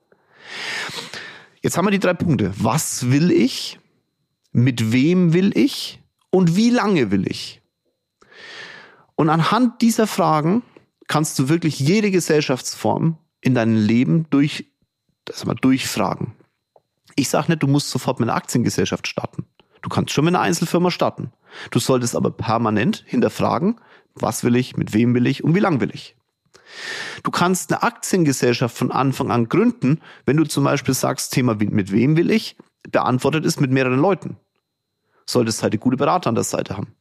Jetzt 1.63 1.77
haben 1.77 1.87
wir 1.87 1.91
die 1.91 1.99
drei 1.99 2.15
Punkte. 2.15 2.53
Was 2.59 3.11
will 3.11 3.33
ich? 3.33 3.81
Mit 4.53 4.93
wem 4.93 5.33
will 5.33 5.51
ich? 5.59 6.01
Und 6.31 6.55
wie 6.55 6.71
lange 6.71 7.11
will 7.11 7.27
ich? 7.29 7.61
Und 9.17 9.31
anhand 9.31 9.83
dieser 9.83 10.07
Fragen 10.07 10.63
kannst 11.09 11.41
du 11.41 11.49
wirklich 11.49 11.81
jede 11.81 12.13
Gesellschaftsform 12.13 13.19
in 13.41 13.57
deinem 13.57 13.75
Leben 13.75 14.27
durch 14.31 14.72
das 15.25 15.45
mal 15.45 15.55
durchfragen. 15.55 16.35
Ich 17.15 17.29
sage 17.29 17.51
nicht, 17.51 17.63
du 17.63 17.67
musst 17.67 17.91
sofort 17.91 18.21
mit 18.21 18.29
einer 18.29 18.37
Aktiengesellschaft 18.37 19.07
starten. 19.07 19.47
Du 19.83 19.89
kannst 19.89 20.13
schon 20.13 20.25
mit 20.25 20.35
einer 20.35 20.43
Einzelfirma 20.43 20.91
starten. 20.91 21.33
Du 21.71 21.79
solltest 21.79 22.17
aber 22.17 22.31
permanent 22.31 23.05
hinterfragen, 23.07 23.81
was 24.15 24.45
will 24.45 24.57
ich, 24.57 24.77
mit 24.77 24.95
wem 24.95 25.15
will 25.15 25.27
ich 25.27 25.45
und 25.45 25.55
wie 25.55 25.61
lang 25.61 25.81
will 25.81 25.91
ich. 25.93 26.17
Du 27.23 27.31
kannst 27.31 27.73
eine 27.73 27.83
Aktiengesellschaft 27.83 28.77
von 28.77 28.91
Anfang 28.91 29.31
an 29.31 29.49
gründen, 29.49 30.01
wenn 30.25 30.37
du 30.37 30.45
zum 30.45 30.65
Beispiel 30.65 30.95
sagst, 30.95 31.33
Thema 31.33 31.57
mit 31.57 31.93
wem 31.93 32.17
will 32.17 32.31
ich, 32.31 32.57
beantwortet 32.91 33.45
ist 33.45 33.61
mit 33.61 33.71
mehreren 33.71 33.99
Leuten. 33.99 34.37
Solltest 35.27 35.63
halt 35.63 35.73
eine 35.73 35.81
gute 35.81 35.97
Berater 35.97 36.29
an 36.29 36.35
der 36.35 36.45
Seite 36.45 36.77
haben. 36.77 36.95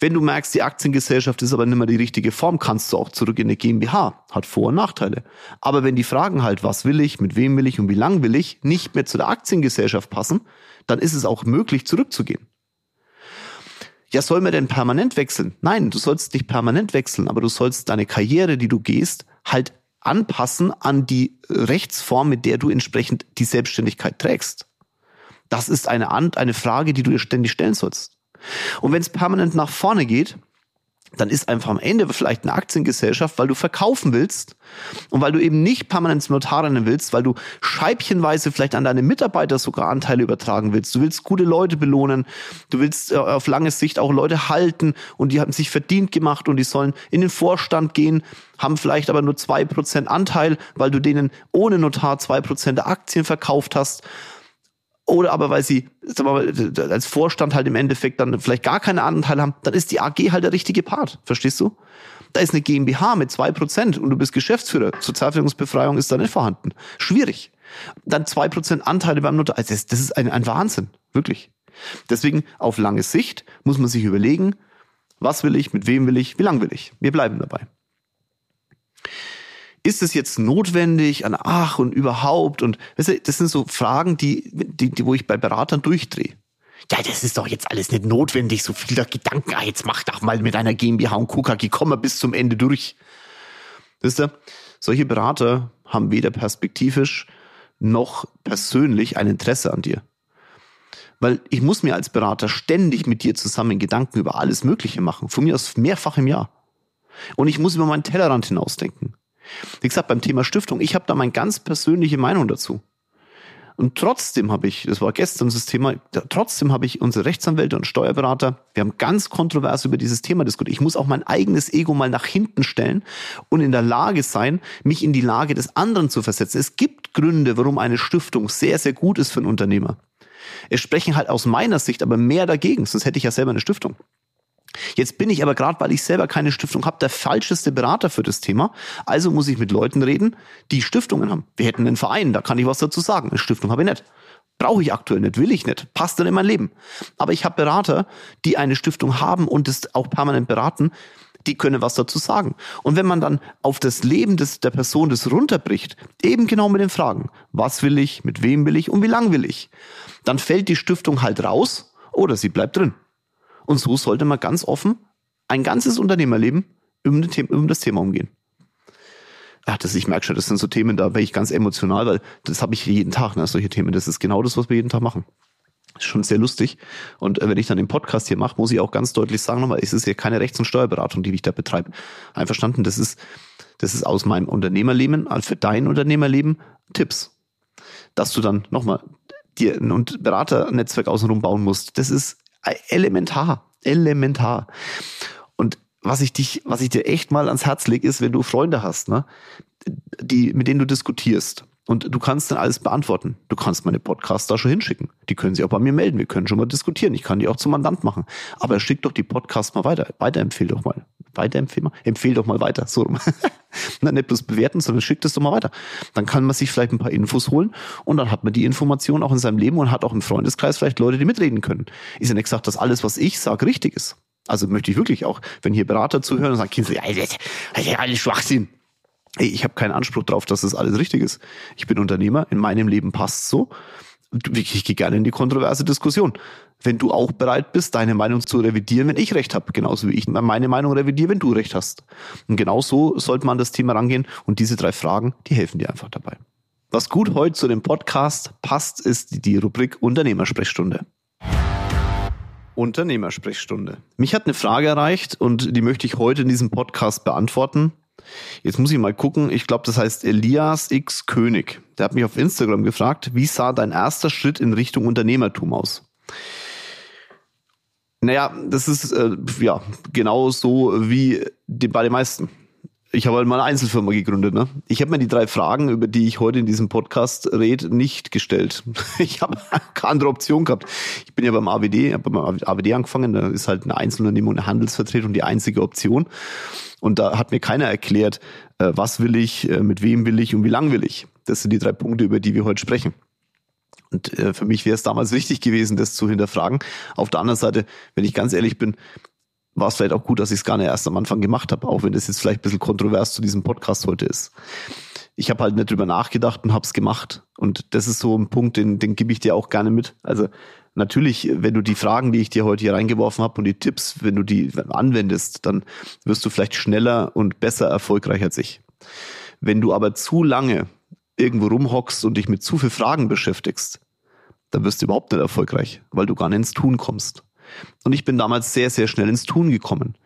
Wenn 0.00 0.14
du 0.14 0.20
merkst, 0.20 0.54
die 0.54 0.62
Aktiengesellschaft 0.62 1.42
ist 1.42 1.52
aber 1.52 1.66
nicht 1.66 1.76
mehr 1.76 1.86
die 1.86 1.96
richtige 1.96 2.32
Form, 2.32 2.58
kannst 2.58 2.92
du 2.92 2.98
auch 2.98 3.10
zurück 3.10 3.38
in 3.38 3.46
eine 3.46 3.56
GmbH. 3.56 4.24
Hat 4.30 4.46
Vor- 4.46 4.68
und 4.68 4.74
Nachteile. 4.74 5.24
Aber 5.60 5.84
wenn 5.84 5.96
die 5.96 6.04
Fragen 6.04 6.42
halt, 6.42 6.62
was 6.64 6.84
will 6.84 7.00
ich, 7.00 7.20
mit 7.20 7.36
wem 7.36 7.56
will 7.56 7.66
ich 7.66 7.78
und 7.80 7.88
wie 7.88 7.94
lang 7.94 8.22
will 8.22 8.34
ich, 8.34 8.60
nicht 8.62 8.94
mehr 8.94 9.06
zu 9.06 9.18
der 9.18 9.28
Aktiengesellschaft 9.28 10.10
passen, 10.10 10.42
dann 10.86 10.98
ist 10.98 11.14
es 11.14 11.24
auch 11.24 11.44
möglich, 11.44 11.86
zurückzugehen. 11.86 12.46
Ja, 14.10 14.20
soll 14.20 14.42
man 14.42 14.52
denn 14.52 14.68
permanent 14.68 15.16
wechseln? 15.16 15.56
Nein, 15.62 15.90
du 15.90 15.98
sollst 15.98 16.34
nicht 16.34 16.46
permanent 16.46 16.92
wechseln, 16.92 17.28
aber 17.28 17.40
du 17.40 17.48
sollst 17.48 17.88
deine 17.88 18.04
Karriere, 18.04 18.58
die 18.58 18.68
du 18.68 18.78
gehst, 18.78 19.24
halt 19.44 19.72
anpassen 20.00 20.72
an 20.72 21.06
die 21.06 21.38
Rechtsform, 21.48 22.28
mit 22.28 22.44
der 22.44 22.58
du 22.58 22.68
entsprechend 22.68 23.24
die 23.38 23.44
Selbstständigkeit 23.44 24.18
trägst. 24.18 24.66
Das 25.48 25.68
ist 25.68 25.88
eine, 25.88 26.10
eine 26.10 26.54
Frage, 26.54 26.92
die 26.92 27.02
du 27.02 27.12
dir 27.12 27.18
ständig 27.18 27.52
stellen 27.52 27.74
sollst. 27.74 28.18
Und 28.80 28.92
wenn 28.92 29.02
es 29.02 29.08
permanent 29.08 29.54
nach 29.54 29.70
vorne 29.70 30.06
geht, 30.06 30.36
dann 31.16 31.28
ist 31.28 31.48
einfach 31.48 31.70
am 31.70 31.78
Ende 31.78 32.08
vielleicht 32.12 32.44
eine 32.44 32.54
Aktiengesellschaft, 32.54 33.38
weil 33.38 33.48
du 33.48 33.54
verkaufen 33.54 34.12
willst 34.12 34.56
und 35.10 35.20
weil 35.20 35.32
du 35.32 35.40
eben 35.40 35.62
nicht 35.62 35.88
permanent 35.88 36.22
zum 36.22 36.34
Notar 36.34 36.64
rennen 36.64 36.86
willst, 36.86 37.12
weil 37.12 37.22
du 37.22 37.34
scheibchenweise 37.60 38.50
vielleicht 38.50 38.74
an 38.74 38.84
deine 38.84 39.02
Mitarbeiter 39.02 39.58
sogar 39.58 39.88
Anteile 39.88 40.22
übertragen 40.22 40.72
willst. 40.72 40.94
Du 40.94 41.00
willst 41.00 41.22
gute 41.22 41.44
Leute 41.44 41.76
belohnen, 41.76 42.24
du 42.70 42.80
willst 42.80 43.12
äh, 43.12 43.16
auf 43.16 43.46
lange 43.46 43.70
Sicht 43.70 43.98
auch 43.98 44.12
Leute 44.12 44.48
halten 44.48 44.94
und 45.16 45.32
die 45.32 45.40
haben 45.40 45.52
sich 45.52 45.70
verdient 45.70 46.12
gemacht 46.12 46.48
und 46.48 46.56
die 46.56 46.64
sollen 46.64 46.94
in 47.10 47.20
den 47.20 47.30
Vorstand 47.30 47.94
gehen, 47.94 48.22
haben 48.58 48.76
vielleicht 48.76 49.10
aber 49.10 49.22
nur 49.22 49.36
zwei 49.36 49.64
Prozent 49.64 50.08
Anteil, 50.08 50.56
weil 50.74 50.90
du 50.90 51.00
denen 51.00 51.30
ohne 51.52 51.78
Notar 51.78 52.18
zwei 52.18 52.40
Prozent 52.40 52.78
der 52.78 52.86
Aktien 52.86 53.24
verkauft 53.24 53.76
hast 53.76 54.02
oder 55.06 55.32
aber 55.32 55.50
weil 55.50 55.62
sie 55.62 55.88
mal, 56.22 56.52
als 56.90 57.06
Vorstand 57.06 57.54
halt 57.54 57.66
im 57.66 57.74
Endeffekt 57.74 58.20
dann 58.20 58.38
vielleicht 58.38 58.62
gar 58.62 58.80
keine 58.80 59.02
Anteile 59.02 59.42
haben, 59.42 59.54
dann 59.62 59.74
ist 59.74 59.90
die 59.90 60.00
AG 60.00 60.18
halt 60.30 60.44
der 60.44 60.52
richtige 60.52 60.82
Part. 60.82 61.18
Verstehst 61.24 61.60
du? 61.60 61.76
Da 62.32 62.40
ist 62.40 62.52
eine 62.54 62.62
GmbH 62.62 63.16
mit 63.16 63.30
zwei 63.30 63.52
Prozent 63.52 63.98
und 63.98 64.10
du 64.10 64.16
bist 64.16 64.32
Geschäftsführer. 64.32 64.92
Sozialversicherungsbefreiung 65.00 65.98
ist 65.98 66.10
da 66.10 66.16
nicht 66.16 66.30
vorhanden. 66.30 66.70
Schwierig. 66.98 67.52
Dann 68.04 68.26
zwei 68.26 68.48
Prozent 68.48 68.86
Anteile 68.86 69.20
beim 69.20 69.36
Notar. 69.36 69.58
Also 69.58 69.74
das, 69.74 69.86
das 69.86 70.00
ist 70.00 70.16
ein, 70.16 70.30
ein 70.30 70.46
Wahnsinn. 70.46 70.88
Wirklich. 71.12 71.50
Deswegen 72.08 72.44
auf 72.58 72.78
lange 72.78 73.02
Sicht 73.02 73.44
muss 73.64 73.78
man 73.78 73.88
sich 73.88 74.04
überlegen, 74.04 74.54
was 75.20 75.42
will 75.42 75.56
ich, 75.56 75.72
mit 75.72 75.86
wem 75.86 76.06
will 76.06 76.16
ich, 76.16 76.38
wie 76.38 76.42
lang 76.42 76.60
will 76.60 76.72
ich. 76.72 76.92
Wir 77.00 77.12
bleiben 77.12 77.38
dabei 77.38 77.66
ist 79.82 80.02
es 80.02 80.14
jetzt 80.14 80.38
notwendig 80.38 81.26
an 81.26 81.36
ach 81.38 81.78
und 81.78 81.92
überhaupt 81.92 82.62
und 82.62 82.78
weißt 82.96 83.08
du, 83.08 83.20
das 83.20 83.38
sind 83.38 83.48
so 83.48 83.64
Fragen, 83.66 84.16
die, 84.16 84.50
die, 84.52 84.90
die 84.90 85.04
wo 85.04 85.14
ich 85.14 85.26
bei 85.26 85.36
Beratern 85.36 85.82
durchdrehe. 85.82 86.36
Ja, 86.90 86.98
das 87.02 87.22
ist 87.24 87.38
doch 87.38 87.46
jetzt 87.46 87.70
alles 87.70 87.90
nicht 87.90 88.04
notwendig, 88.04 88.62
so 88.62 88.72
viel 88.72 88.96
der 88.96 89.04
Gedanken, 89.04 89.54
ah, 89.54 89.62
jetzt 89.62 89.86
mach 89.86 90.02
doch 90.02 90.20
mal 90.20 90.38
mit 90.40 90.56
einer 90.56 90.74
GmbH 90.74 91.16
und 91.16 91.28
KKG, 91.28 91.68
komm 91.68 91.90
mal 91.90 91.96
bis 91.96 92.18
zum 92.18 92.34
Ende 92.34 92.56
durch. 92.56 92.96
Wisst 94.00 94.20
ihr, 94.20 94.32
solche 94.80 95.06
Berater 95.06 95.70
haben 95.86 96.10
weder 96.10 96.30
perspektivisch 96.30 97.26
noch 97.78 98.26
persönlich 98.44 99.16
ein 99.16 99.26
Interesse 99.26 99.72
an 99.72 99.82
dir. 99.82 100.02
Weil 101.20 101.40
ich 101.50 101.62
muss 101.62 101.84
mir 101.84 101.94
als 101.94 102.10
Berater 102.10 102.48
ständig 102.48 103.06
mit 103.06 103.22
dir 103.22 103.34
zusammen 103.34 103.78
Gedanken 103.78 104.18
über 104.18 104.36
alles 104.36 104.64
Mögliche 104.64 105.00
machen. 105.00 105.28
Von 105.28 105.44
mir 105.44 105.54
aus 105.54 105.76
mehrfach 105.76 106.18
im 106.18 106.26
Jahr. 106.26 106.50
Und 107.36 107.46
ich 107.46 107.60
muss 107.60 107.76
über 107.76 107.86
meinen 107.86 108.02
Tellerrand 108.02 108.46
hinausdenken. 108.46 109.14
Wie 109.80 109.88
gesagt, 109.88 110.08
beim 110.08 110.20
Thema 110.20 110.44
Stiftung, 110.44 110.80
ich 110.80 110.94
habe 110.94 111.04
da 111.06 111.14
meine 111.14 111.32
ganz 111.32 111.60
persönliche 111.60 112.18
Meinung 112.18 112.48
dazu. 112.48 112.80
Und 113.76 113.96
trotzdem 113.96 114.52
habe 114.52 114.68
ich, 114.68 114.84
das 114.84 115.00
war 115.00 115.12
gestern 115.12 115.48
das 115.48 115.66
Thema, 115.66 115.94
trotzdem 116.28 116.72
habe 116.72 116.86
ich 116.86 117.00
unsere 117.00 117.24
Rechtsanwälte 117.24 117.74
und 117.76 117.86
Steuerberater, 117.86 118.58
wir 118.74 118.82
haben 118.82 118.98
ganz 118.98 119.30
kontrovers 119.30 119.84
über 119.84 119.96
dieses 119.96 120.22
Thema 120.22 120.44
diskutiert. 120.44 120.74
Ich 120.74 120.80
muss 120.80 120.96
auch 120.96 121.06
mein 121.06 121.22
eigenes 121.22 121.72
Ego 121.72 121.94
mal 121.94 122.10
nach 122.10 122.26
hinten 122.26 122.62
stellen 122.62 123.02
und 123.48 123.60
in 123.60 123.72
der 123.72 123.82
Lage 123.82 124.22
sein, 124.22 124.60
mich 124.84 125.02
in 125.02 125.12
die 125.12 125.20
Lage 125.20 125.54
des 125.54 125.74
anderen 125.74 126.10
zu 126.10 126.22
versetzen. 126.22 126.58
Es 126.58 126.76
gibt 126.76 127.14
Gründe, 127.14 127.56
warum 127.56 127.78
eine 127.78 127.98
Stiftung 127.98 128.48
sehr, 128.48 128.78
sehr 128.78 128.92
gut 128.92 129.18
ist 129.18 129.32
für 129.32 129.40
einen 129.40 129.48
Unternehmer. 129.48 129.96
Es 130.70 130.80
sprechen 130.80 131.16
halt 131.16 131.28
aus 131.28 131.46
meiner 131.46 131.78
Sicht 131.78 132.02
aber 132.02 132.16
mehr 132.16 132.46
dagegen, 132.46 132.84
sonst 132.86 133.04
hätte 133.04 133.16
ich 133.16 133.24
ja 133.24 133.30
selber 133.30 133.50
eine 133.50 133.60
Stiftung. 133.60 133.96
Jetzt 134.96 135.18
bin 135.18 135.30
ich 135.30 135.42
aber 135.42 135.54
gerade, 135.54 135.80
weil 135.80 135.92
ich 135.92 136.02
selber 136.02 136.26
keine 136.26 136.52
Stiftung 136.52 136.84
habe, 136.84 136.98
der 137.00 137.10
falscheste 137.10 137.72
Berater 137.72 138.10
für 138.10 138.22
das 138.22 138.40
Thema. 138.40 138.72
Also 139.06 139.30
muss 139.30 139.48
ich 139.48 139.58
mit 139.58 139.72
Leuten 139.72 140.02
reden, 140.02 140.36
die 140.70 140.82
Stiftungen 140.82 141.30
haben. 141.30 141.44
Wir 141.56 141.66
hätten 141.66 141.86
einen 141.86 141.96
Verein, 141.96 142.32
da 142.32 142.40
kann 142.42 142.58
ich 142.58 142.66
was 142.66 142.78
dazu 142.78 143.00
sagen. 143.00 143.30
Eine 143.30 143.38
Stiftung 143.38 143.70
habe 143.70 143.82
ich 143.82 143.88
nicht. 143.88 144.04
Brauche 144.58 144.82
ich 144.82 144.92
aktuell 144.92 145.20
nicht, 145.20 145.38
will 145.38 145.50
ich 145.50 145.66
nicht, 145.66 145.92
passt 145.94 146.20
dann 146.20 146.26
in 146.26 146.34
mein 146.34 146.46
Leben. 146.46 146.70
Aber 147.18 147.32
ich 147.32 147.44
habe 147.44 147.56
Berater, 147.56 148.06
die 148.44 148.58
eine 148.58 148.76
Stiftung 148.76 149.20
haben 149.20 149.48
und 149.48 149.66
das 149.66 149.94
auch 149.94 150.08
permanent 150.08 150.46
beraten, 150.46 150.92
die 151.46 151.56
können 151.56 151.82
was 151.82 151.94
dazu 151.94 152.18
sagen. 152.18 152.54
Und 152.82 152.96
wenn 152.96 153.06
man 153.06 153.20
dann 153.20 153.40
auf 153.62 153.80
das 153.80 154.04
Leben 154.04 154.36
des, 154.36 154.60
der 154.60 154.70
Person 154.70 155.08
das 155.08 155.30
runterbricht, 155.30 155.96
eben 156.22 156.46
genau 156.46 156.68
mit 156.68 156.80
den 156.80 156.90
Fragen, 156.90 157.30
was 157.52 157.82
will 157.82 157.98
ich, 157.98 158.24
mit 158.24 158.42
wem 158.42 158.64
will 158.66 158.76
ich 158.76 158.90
und 158.90 159.02
wie 159.02 159.08
lang 159.08 159.32
will 159.32 159.44
ich, 159.44 159.70
dann 160.24 160.38
fällt 160.38 160.68
die 160.68 160.76
Stiftung 160.76 161.22
halt 161.22 161.42
raus 161.42 161.92
oder 162.12 162.36
sie 162.36 162.48
bleibt 162.48 162.76
drin. 162.76 162.94
Und 163.72 163.78
so 163.78 163.96
sollte 163.96 164.26
man 164.26 164.38
ganz 164.38 164.64
offen 164.68 164.98
ein 165.48 165.62
ganzes 165.62 165.98
Unternehmerleben 165.98 166.66
um, 167.06 167.26
um 167.48 167.68
das 167.68 167.80
Thema 167.80 168.02
umgehen. 168.02 168.28
Ja, 169.66 169.78
das, 169.78 169.94
ich 169.94 170.06
merke 170.06 170.26
schon, 170.26 170.36
das 170.36 170.44
sind 170.44 170.58
so 170.58 170.66
Themen, 170.66 170.98
da 170.98 171.14
wäre 171.14 171.22
ich 171.22 171.32
ganz 171.32 171.50
emotional, 171.50 172.04
weil 172.04 172.20
das 172.44 172.60
habe 172.60 172.74
ich 172.74 172.84
jeden 172.84 173.12
Tag, 173.12 173.34
ne, 173.34 173.46
solche 173.46 173.70
Themen. 173.70 173.92
Das 173.92 174.08
ist 174.08 174.18
genau 174.18 174.42
das, 174.42 174.58
was 174.58 174.68
wir 174.68 174.76
jeden 174.76 174.90
Tag 174.90 175.00
machen. 175.00 175.24
Ist 175.96 176.04
schon 176.04 176.22
sehr 176.22 176.36
lustig. 176.36 176.76
Und 177.18 177.40
äh, 177.40 177.48
wenn 177.48 177.56
ich 177.56 177.66
dann 177.66 177.78
den 177.78 177.88
Podcast 177.88 178.28
hier 178.28 178.36
mache, 178.36 178.56
muss 178.58 178.72
ich 178.72 178.80
auch 178.80 178.90
ganz 178.90 179.14
deutlich 179.14 179.40
sagen 179.40 179.62
nochmal, 179.62 179.78
es 179.80 179.94
ist 179.94 180.04
hier 180.04 180.16
keine 180.16 180.38
Rechts- 180.38 180.58
und 180.58 180.66
Steuerberatung, 180.66 181.22
die 181.22 181.32
ich 181.32 181.40
da 181.40 181.50
betreibe. 181.50 181.92
Einverstanden? 182.34 182.84
Das 182.84 182.98
ist, 182.98 183.18
das 183.78 183.94
ist 183.94 184.04
aus 184.04 184.26
meinem 184.26 184.50
Unternehmerleben, 184.50 185.28
also 185.28 185.48
für 185.48 185.56
dein 185.56 185.86
Unternehmerleben 185.88 186.58
Tipps. 186.92 187.38
Dass 188.14 188.34
du 188.34 188.42
dann 188.42 188.68
nochmal 188.68 189.02
dir 189.56 189.80
ein 189.80 190.04
Beraternetzwerk 190.20 191.08
außenrum 191.08 191.40
bauen 191.40 191.64
musst, 191.64 191.96
das 191.96 192.10
ist 192.10 192.36
elementar, 192.88 193.70
elementar. 193.82 194.66
Und 195.56 195.78
was 196.02 196.20
ich 196.20 196.32
dich, 196.32 196.62
was 196.64 196.80
ich 196.80 196.88
dir 196.88 197.06
echt 197.06 197.30
mal 197.30 197.48
ans 197.48 197.66
Herz 197.66 197.86
lege, 197.86 198.06
ist, 198.06 198.20
wenn 198.20 198.32
du 198.32 198.42
Freunde 198.42 198.82
hast, 198.82 199.08
ne, 199.08 199.24
die, 200.20 200.52
mit 200.54 200.68
denen 200.68 200.80
du 200.80 200.86
diskutierst. 200.86 201.64
Und 201.86 202.14
du 202.14 202.18
kannst 202.20 202.50
dann 202.50 202.58
alles 202.58 202.78
beantworten. 202.78 203.36
Du 203.48 203.56
kannst 203.56 203.84
meine 203.84 203.98
Podcasts 203.98 204.46
da 204.46 204.56
schon 204.56 204.70
hinschicken. 204.70 205.10
Die 205.28 205.34
können 205.34 205.56
sich 205.56 205.64
auch 205.64 205.68
bei 205.68 205.80
mir 205.80 205.92
melden. 205.92 206.16
Wir 206.16 206.26
können 206.26 206.46
schon 206.46 206.58
mal 206.58 206.66
diskutieren. 206.66 207.12
Ich 207.12 207.24
kann 207.24 207.40
die 207.40 207.48
auch 207.48 207.56
zum 207.56 207.72
Mandant 207.72 208.04
machen. 208.04 208.24
Aber 208.60 208.78
schick 208.78 209.02
doch 209.02 209.10
die 209.10 209.24
Podcasts 209.24 209.74
mal 209.74 209.84
weiter. 209.84 210.14
Weiterempfehl 210.18 210.68
doch 210.68 210.84
mal. 210.84 211.04
Weiterempfehlen. 211.34 211.90
Empfehl 212.04 212.34
doch 212.34 212.46
mal 212.46 212.60
weiter. 212.60 212.86
So 212.86 213.02
rum. 213.02 213.18
Na, 214.00 214.12
nicht 214.12 214.26
bloß 214.26 214.42
bewerten, 214.42 214.80
sondern 214.80 215.00
schickt 215.00 215.24
es 215.24 215.34
doch 215.34 215.42
mal 215.42 215.52
weiter. 215.52 215.70
Dann 216.14 216.26
kann 216.26 216.44
man 216.44 216.54
sich 216.54 216.70
vielleicht 216.70 216.92
ein 216.92 216.98
paar 216.98 217.10
Infos 217.10 217.48
holen 217.48 217.74
und 218.04 218.16
dann 218.16 218.30
hat 218.30 218.44
man 218.44 218.52
die 218.52 218.64
Information 218.64 219.22
auch 219.22 219.32
in 219.32 219.38
seinem 219.38 219.58
Leben 219.58 219.78
und 219.78 219.90
hat 219.90 220.04
auch 220.04 220.12
im 220.12 220.22
Freundeskreis 220.22 220.78
vielleicht 220.78 220.98
Leute, 220.98 221.18
die 221.18 221.24
mitreden 221.24 221.60
können. 221.60 221.86
Ist 222.20 222.28
ja 222.28 222.34
nicht 222.34 222.44
gesagt, 222.44 222.66
dass 222.66 222.76
alles, 222.76 223.02
was 223.04 223.16
ich 223.16 223.40
sage, 223.40 223.66
richtig 223.66 223.94
ist. 223.94 224.16
Also 224.48 224.66
möchte 224.66 224.90
ich 224.90 224.96
wirklich 224.96 225.24
auch, 225.24 225.40
wenn 225.62 225.72
hier 225.72 225.86
Berater 225.86 226.20
zuhören 226.20 226.52
und 226.52 226.56
sagen, 226.56 226.70
Kind, 226.70 226.88
alles 227.98 228.18
Schwachsinn. 228.18 228.68
Ey, 229.38 229.46
ich 229.46 229.64
habe 229.64 229.74
keinen 229.74 229.92
Anspruch 229.92 230.24
darauf, 230.24 230.44
dass 230.44 230.60
das 230.60 230.74
alles 230.74 230.98
richtig 230.98 231.22
ist. 231.22 231.40
Ich 231.76 231.86
bin 231.86 231.98
Unternehmer, 231.98 232.46
in 232.50 232.58
meinem 232.58 232.88
Leben 232.88 233.12
passt 233.12 233.48
so. 233.48 233.70
Ich 234.54 234.84
gehe 234.84 234.96
gerne 234.96 235.16
in 235.16 235.24
die 235.24 235.30
kontroverse 235.30 235.84
Diskussion 235.84 236.32
wenn 236.84 236.98
du 236.98 237.10
auch 237.10 237.32
bereit 237.32 237.72
bist, 237.72 237.94
deine 237.94 238.14
Meinung 238.14 238.46
zu 238.46 238.58
revidieren, 238.60 239.08
wenn 239.08 239.16
ich 239.16 239.34
recht 239.34 239.54
habe, 239.54 239.72
genauso 239.72 240.08
wie 240.08 240.14
ich 240.14 240.26
meine 240.28 240.68
Meinung 240.68 240.92
revidiere, 240.92 241.30
wenn 241.30 241.38
du 241.38 241.52
recht 241.52 241.74
hast. 241.74 242.04
Und 242.48 242.56
genau 242.56 242.80
so 242.80 243.18
sollte 243.18 243.46
man 243.46 243.58
das 243.58 243.72
Thema 243.72 243.92
rangehen 243.92 244.26
und 244.44 244.58
diese 244.58 244.76
drei 244.76 244.92
Fragen, 244.92 245.34
die 245.46 245.54
helfen 245.54 245.78
dir 245.78 245.90
einfach 245.90 246.08
dabei. 246.08 246.36
Was 246.90 247.08
gut 247.08 247.34
heute 247.34 247.54
zu 247.54 247.68
dem 247.68 247.82
Podcast 247.82 248.52
passt, 248.60 249.00
ist 249.00 249.46
die 249.46 249.56
Rubrik 249.56 249.96
Unternehmersprechstunde. 250.00 251.06
Unternehmersprechstunde. 252.74 253.98
Mich 254.16 254.34
hat 254.34 254.46
eine 254.46 254.54
Frage 254.54 254.88
erreicht 254.88 255.40
und 255.40 255.76
die 255.76 255.82
möchte 255.82 256.06
ich 256.06 256.16
heute 256.16 256.42
in 256.42 256.48
diesem 256.48 256.70
Podcast 256.70 257.24
beantworten. 257.24 257.92
Jetzt 258.62 258.78
muss 258.78 258.90
ich 258.90 258.98
mal 258.98 259.14
gucken. 259.14 259.50
Ich 259.50 259.66
glaube, 259.66 259.84
das 259.86 259.98
heißt 259.98 260.24
Elias 260.24 260.90
X 260.90 261.26
König. 261.26 261.80
Der 261.98 262.04
hat 262.04 262.14
mich 262.14 262.24
auf 262.24 262.36
Instagram 262.36 262.82
gefragt, 262.82 263.30
wie 263.34 263.46
sah 263.46 263.72
dein 263.72 263.92
erster 263.92 264.30
Schritt 264.30 264.60
in 264.60 264.72
Richtung 264.72 265.06
Unternehmertum 265.06 265.72
aus? 265.72 266.02
Naja, 268.20 268.54
das 268.68 268.86
ist 268.86 269.10
äh, 269.12 269.36
ja 269.60 269.82
genau 270.12 270.50
so 270.50 271.08
wie 271.08 271.44
die, 271.66 271.88
bei 271.88 272.04
den 272.04 272.12
meisten. 272.12 272.48
Ich 273.14 273.26
habe 273.26 273.36
halt 273.36 273.46
mal 273.46 273.56
eine 273.56 273.64
Einzelfirma 273.64 274.10
gegründet. 274.12 274.54
Ne? 274.54 274.68
Ich 274.88 275.02
habe 275.02 275.10
mir 275.10 275.18
die 275.18 275.28
drei 275.28 275.46
Fragen, 275.46 275.90
über 275.90 276.06
die 276.06 276.26
ich 276.26 276.40
heute 276.40 276.58
in 276.58 276.64
diesem 276.64 276.88
Podcast 276.88 277.52
rede, 277.52 277.94
nicht 277.94 278.30
gestellt. 278.30 278.82
Ich 279.18 279.42
habe 279.42 279.58
keine 279.92 280.12
andere 280.12 280.30
Option 280.30 280.64
gehabt. 280.64 280.86
Ich 281.26 281.34
bin 281.34 281.44
ja 281.44 281.50
beim 281.50 281.68
AWD, 281.68 282.14
habe 282.14 282.30
beim 282.30 282.58
AWD 282.64 282.94
angefangen. 282.94 283.34
Da 283.34 283.48
ist 283.48 283.68
halt 283.68 283.84
eine 283.84 283.98
Einzelunternehmung, 283.98 284.54
eine 284.54 284.66
Handelsvertretung 284.66 285.34
die 285.34 285.42
einzige 285.42 285.82
Option. 285.82 286.26
Und 287.00 287.18
da 287.18 287.38
hat 287.38 287.50
mir 287.50 287.60
keiner 287.60 287.84
erklärt, 287.84 288.40
äh, 288.78 288.92
was 288.94 289.20
will 289.20 289.36
ich, 289.36 289.68
äh, 289.68 289.82
mit 289.82 290.00
wem 290.00 290.24
will 290.24 290.40
ich 290.40 290.54
und 290.54 290.64
wie 290.64 290.70
lang 290.70 290.90
will 290.90 291.04
ich. 291.04 291.26
Das 291.44 291.60
sind 291.60 291.70
die 291.70 291.78
drei 291.78 291.92
Punkte, 291.92 292.24
über 292.24 292.40
die 292.40 292.54
wir 292.54 292.64
heute 292.64 292.80
sprechen. 292.80 293.12
Und 294.10 294.38
äh, 294.38 294.54
für 294.54 294.64
mich 294.64 294.86
wäre 294.86 294.94
es 294.94 295.02
damals 295.02 295.32
wichtig 295.32 295.60
gewesen, 295.60 295.98
das 295.98 296.14
zu 296.14 296.30
hinterfragen. 296.30 296.78
Auf 297.16 297.28
der 297.28 297.40
anderen 297.40 297.58
Seite, 297.58 297.84
wenn 298.14 298.24
ich 298.24 298.32
ganz 298.32 298.54
ehrlich 298.54 298.78
bin, 298.78 298.96
war 299.74 299.88
es 299.88 299.96
vielleicht 299.96 300.12
auch 300.12 300.24
gut, 300.24 300.38
dass 300.38 300.50
ich 300.50 300.60
es 300.60 300.64
gar 300.64 300.76
nicht 300.76 300.86
erst 300.86 301.06
am 301.06 301.16
Anfang 301.16 301.40
gemacht 301.40 301.72
habe, 301.72 301.88
auch 301.88 302.02
wenn 302.02 302.12
das 302.12 302.26
jetzt 302.28 302.40
vielleicht 302.40 302.60
ein 302.60 302.62
bisschen 302.62 302.78
kontrovers 302.78 303.32
zu 303.32 303.42
diesem 303.42 303.62
Podcast 303.62 304.06
heute 304.06 304.26
ist. 304.26 304.52
Ich 305.34 305.50
habe 305.50 305.62
halt 305.62 305.76
nicht 305.76 305.90
drüber 305.90 306.04
nachgedacht 306.04 306.62
und 306.64 306.72
habe 306.72 306.84
es 306.84 306.92
gemacht. 306.92 307.42
Und 307.56 307.94
das 307.94 308.06
ist 308.06 308.18
so 308.18 308.36
ein 308.36 308.48
Punkt, 308.48 308.76
den, 308.76 308.98
den 308.98 309.16
gebe 309.16 309.32
ich 309.32 309.40
dir 309.40 309.54
auch 309.54 309.70
gerne 309.70 309.90
mit. 309.90 310.14
Also 310.22 310.48
natürlich, 310.94 311.50
wenn 311.54 311.72
du 311.72 311.80
die 311.80 311.94
Fragen, 311.94 312.32
die 312.32 312.40
ich 312.40 312.50
dir 312.50 312.64
heute 312.64 312.82
hier 312.82 312.92
reingeworfen 312.92 313.42
habe 313.42 313.58
und 313.58 313.64
die 313.64 313.78
Tipps, 313.78 314.16
wenn 314.22 314.36
du 314.36 314.42
die 314.42 314.70
anwendest, 314.90 315.64
dann 315.64 315.84
wirst 316.24 316.44
du 316.44 316.50
vielleicht 316.50 316.74
schneller 316.74 317.34
und 317.34 317.60
besser 317.60 317.88
erfolgreich 317.88 318.42
als 318.42 318.58
ich. 318.58 318.82
Wenn 319.60 319.80
du 319.80 319.94
aber 319.94 320.14
zu 320.14 320.42
lange 320.42 320.86
irgendwo 321.36 321.68
rumhockst 321.68 322.24
und 322.24 322.36
dich 322.36 322.48
mit 322.48 322.62
zu 322.62 322.76
viel 322.76 322.90
Fragen 322.90 323.28
beschäftigst, 323.28 324.00
dann 324.70 324.84
wirst 324.84 325.00
du 325.00 325.06
überhaupt 325.06 325.32
nicht 325.32 325.40
erfolgreich, 325.40 326.02
weil 326.10 326.26
du 326.26 326.34
gar 326.34 326.48
nicht 326.48 326.56
ins 326.56 326.72
Tun 326.72 326.98
kommst. 326.98 327.42
Und 328.04 328.12
ich 328.12 328.24
bin 328.24 328.38
damals 328.38 328.72
sehr, 328.72 328.90
sehr 328.90 329.08
schnell 329.08 329.28
ins 329.28 329.44
Tun 329.44 329.70
gekommen. 329.70 330.16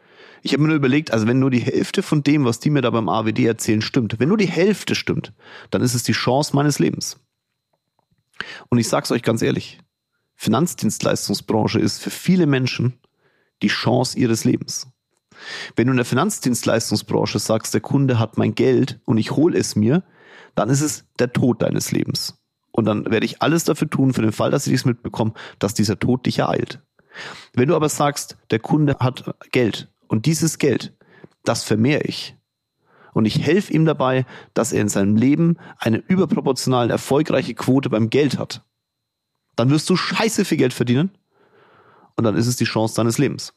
Ich 0.42 0.52
habe 0.52 0.62
mir 0.62 0.68
nur 0.68 0.76
überlegt, 0.76 1.10
also 1.10 1.26
wenn 1.26 1.38
nur 1.38 1.50
die 1.50 1.60
Hälfte 1.60 2.02
von 2.02 2.22
dem, 2.22 2.44
was 2.44 2.60
die 2.60 2.70
mir 2.70 2.82
da 2.82 2.90
beim 2.90 3.08
AWD 3.08 3.40
erzählen, 3.40 3.82
stimmt, 3.82 4.20
wenn 4.20 4.28
nur 4.28 4.38
die 4.38 4.46
Hälfte 4.46 4.94
stimmt, 4.94 5.32
dann 5.70 5.82
ist 5.82 5.94
es 5.94 6.02
die 6.02 6.12
Chance 6.12 6.54
meines 6.54 6.78
Lebens. 6.78 7.18
Und 8.68 8.78
ich 8.78 8.88
sag's 8.88 9.10
euch 9.10 9.22
ganz 9.22 9.42
ehrlich, 9.42 9.80
Finanzdienstleistungsbranche 10.36 11.80
ist 11.80 12.00
für 12.00 12.10
viele 12.10 12.46
Menschen 12.46 12.98
die 13.62 13.68
Chance 13.68 14.18
ihres 14.18 14.44
Lebens. 14.44 14.86
Wenn 15.74 15.86
du 15.86 15.92
in 15.92 15.96
der 15.96 16.06
Finanzdienstleistungsbranche 16.06 17.38
sagst, 17.38 17.74
der 17.74 17.80
Kunde 17.80 18.18
hat 18.18 18.38
mein 18.38 18.54
Geld 18.54 19.00
und 19.04 19.18
ich 19.18 19.32
hole 19.32 19.58
es 19.58 19.76
mir, 19.76 20.04
dann 20.54 20.70
ist 20.70 20.80
es 20.80 21.04
der 21.18 21.32
Tod 21.32 21.62
deines 21.62 21.92
Lebens. 21.92 22.38
Und 22.72 22.84
dann 22.84 23.10
werde 23.10 23.26
ich 23.26 23.42
alles 23.42 23.64
dafür 23.64 23.88
tun, 23.88 24.12
für 24.12 24.22
den 24.22 24.32
Fall, 24.32 24.50
dass 24.50 24.66
ich 24.66 24.72
dies 24.72 24.84
mitbekomme, 24.84 25.32
dass 25.58 25.74
dieser 25.74 25.98
Tod 25.98 26.26
dich 26.26 26.38
ereilt. 26.40 26.82
Wenn 27.52 27.68
du 27.68 27.76
aber 27.76 27.88
sagst, 27.88 28.36
der 28.50 28.58
Kunde 28.58 28.96
hat 29.00 29.34
Geld 29.52 29.88
und 30.08 30.26
dieses 30.26 30.58
Geld, 30.58 30.94
das 31.44 31.64
vermehre 31.64 32.02
ich. 32.02 32.36
Und 33.12 33.24
ich 33.24 33.40
helfe 33.40 33.72
ihm 33.72 33.86
dabei, 33.86 34.26
dass 34.52 34.72
er 34.72 34.82
in 34.82 34.88
seinem 34.88 35.16
Leben 35.16 35.56
eine 35.78 35.98
überproportional 35.98 36.90
erfolgreiche 36.90 37.54
Quote 37.54 37.88
beim 37.88 38.10
Geld 38.10 38.38
hat. 38.38 38.62
Dann 39.54 39.70
wirst 39.70 39.88
du 39.88 39.96
scheiße 39.96 40.44
viel 40.44 40.58
Geld 40.58 40.74
verdienen 40.74 41.10
und 42.16 42.24
dann 42.24 42.36
ist 42.36 42.46
es 42.46 42.56
die 42.56 42.64
Chance 42.64 42.94
deines 42.96 43.16
Lebens. 43.16 43.54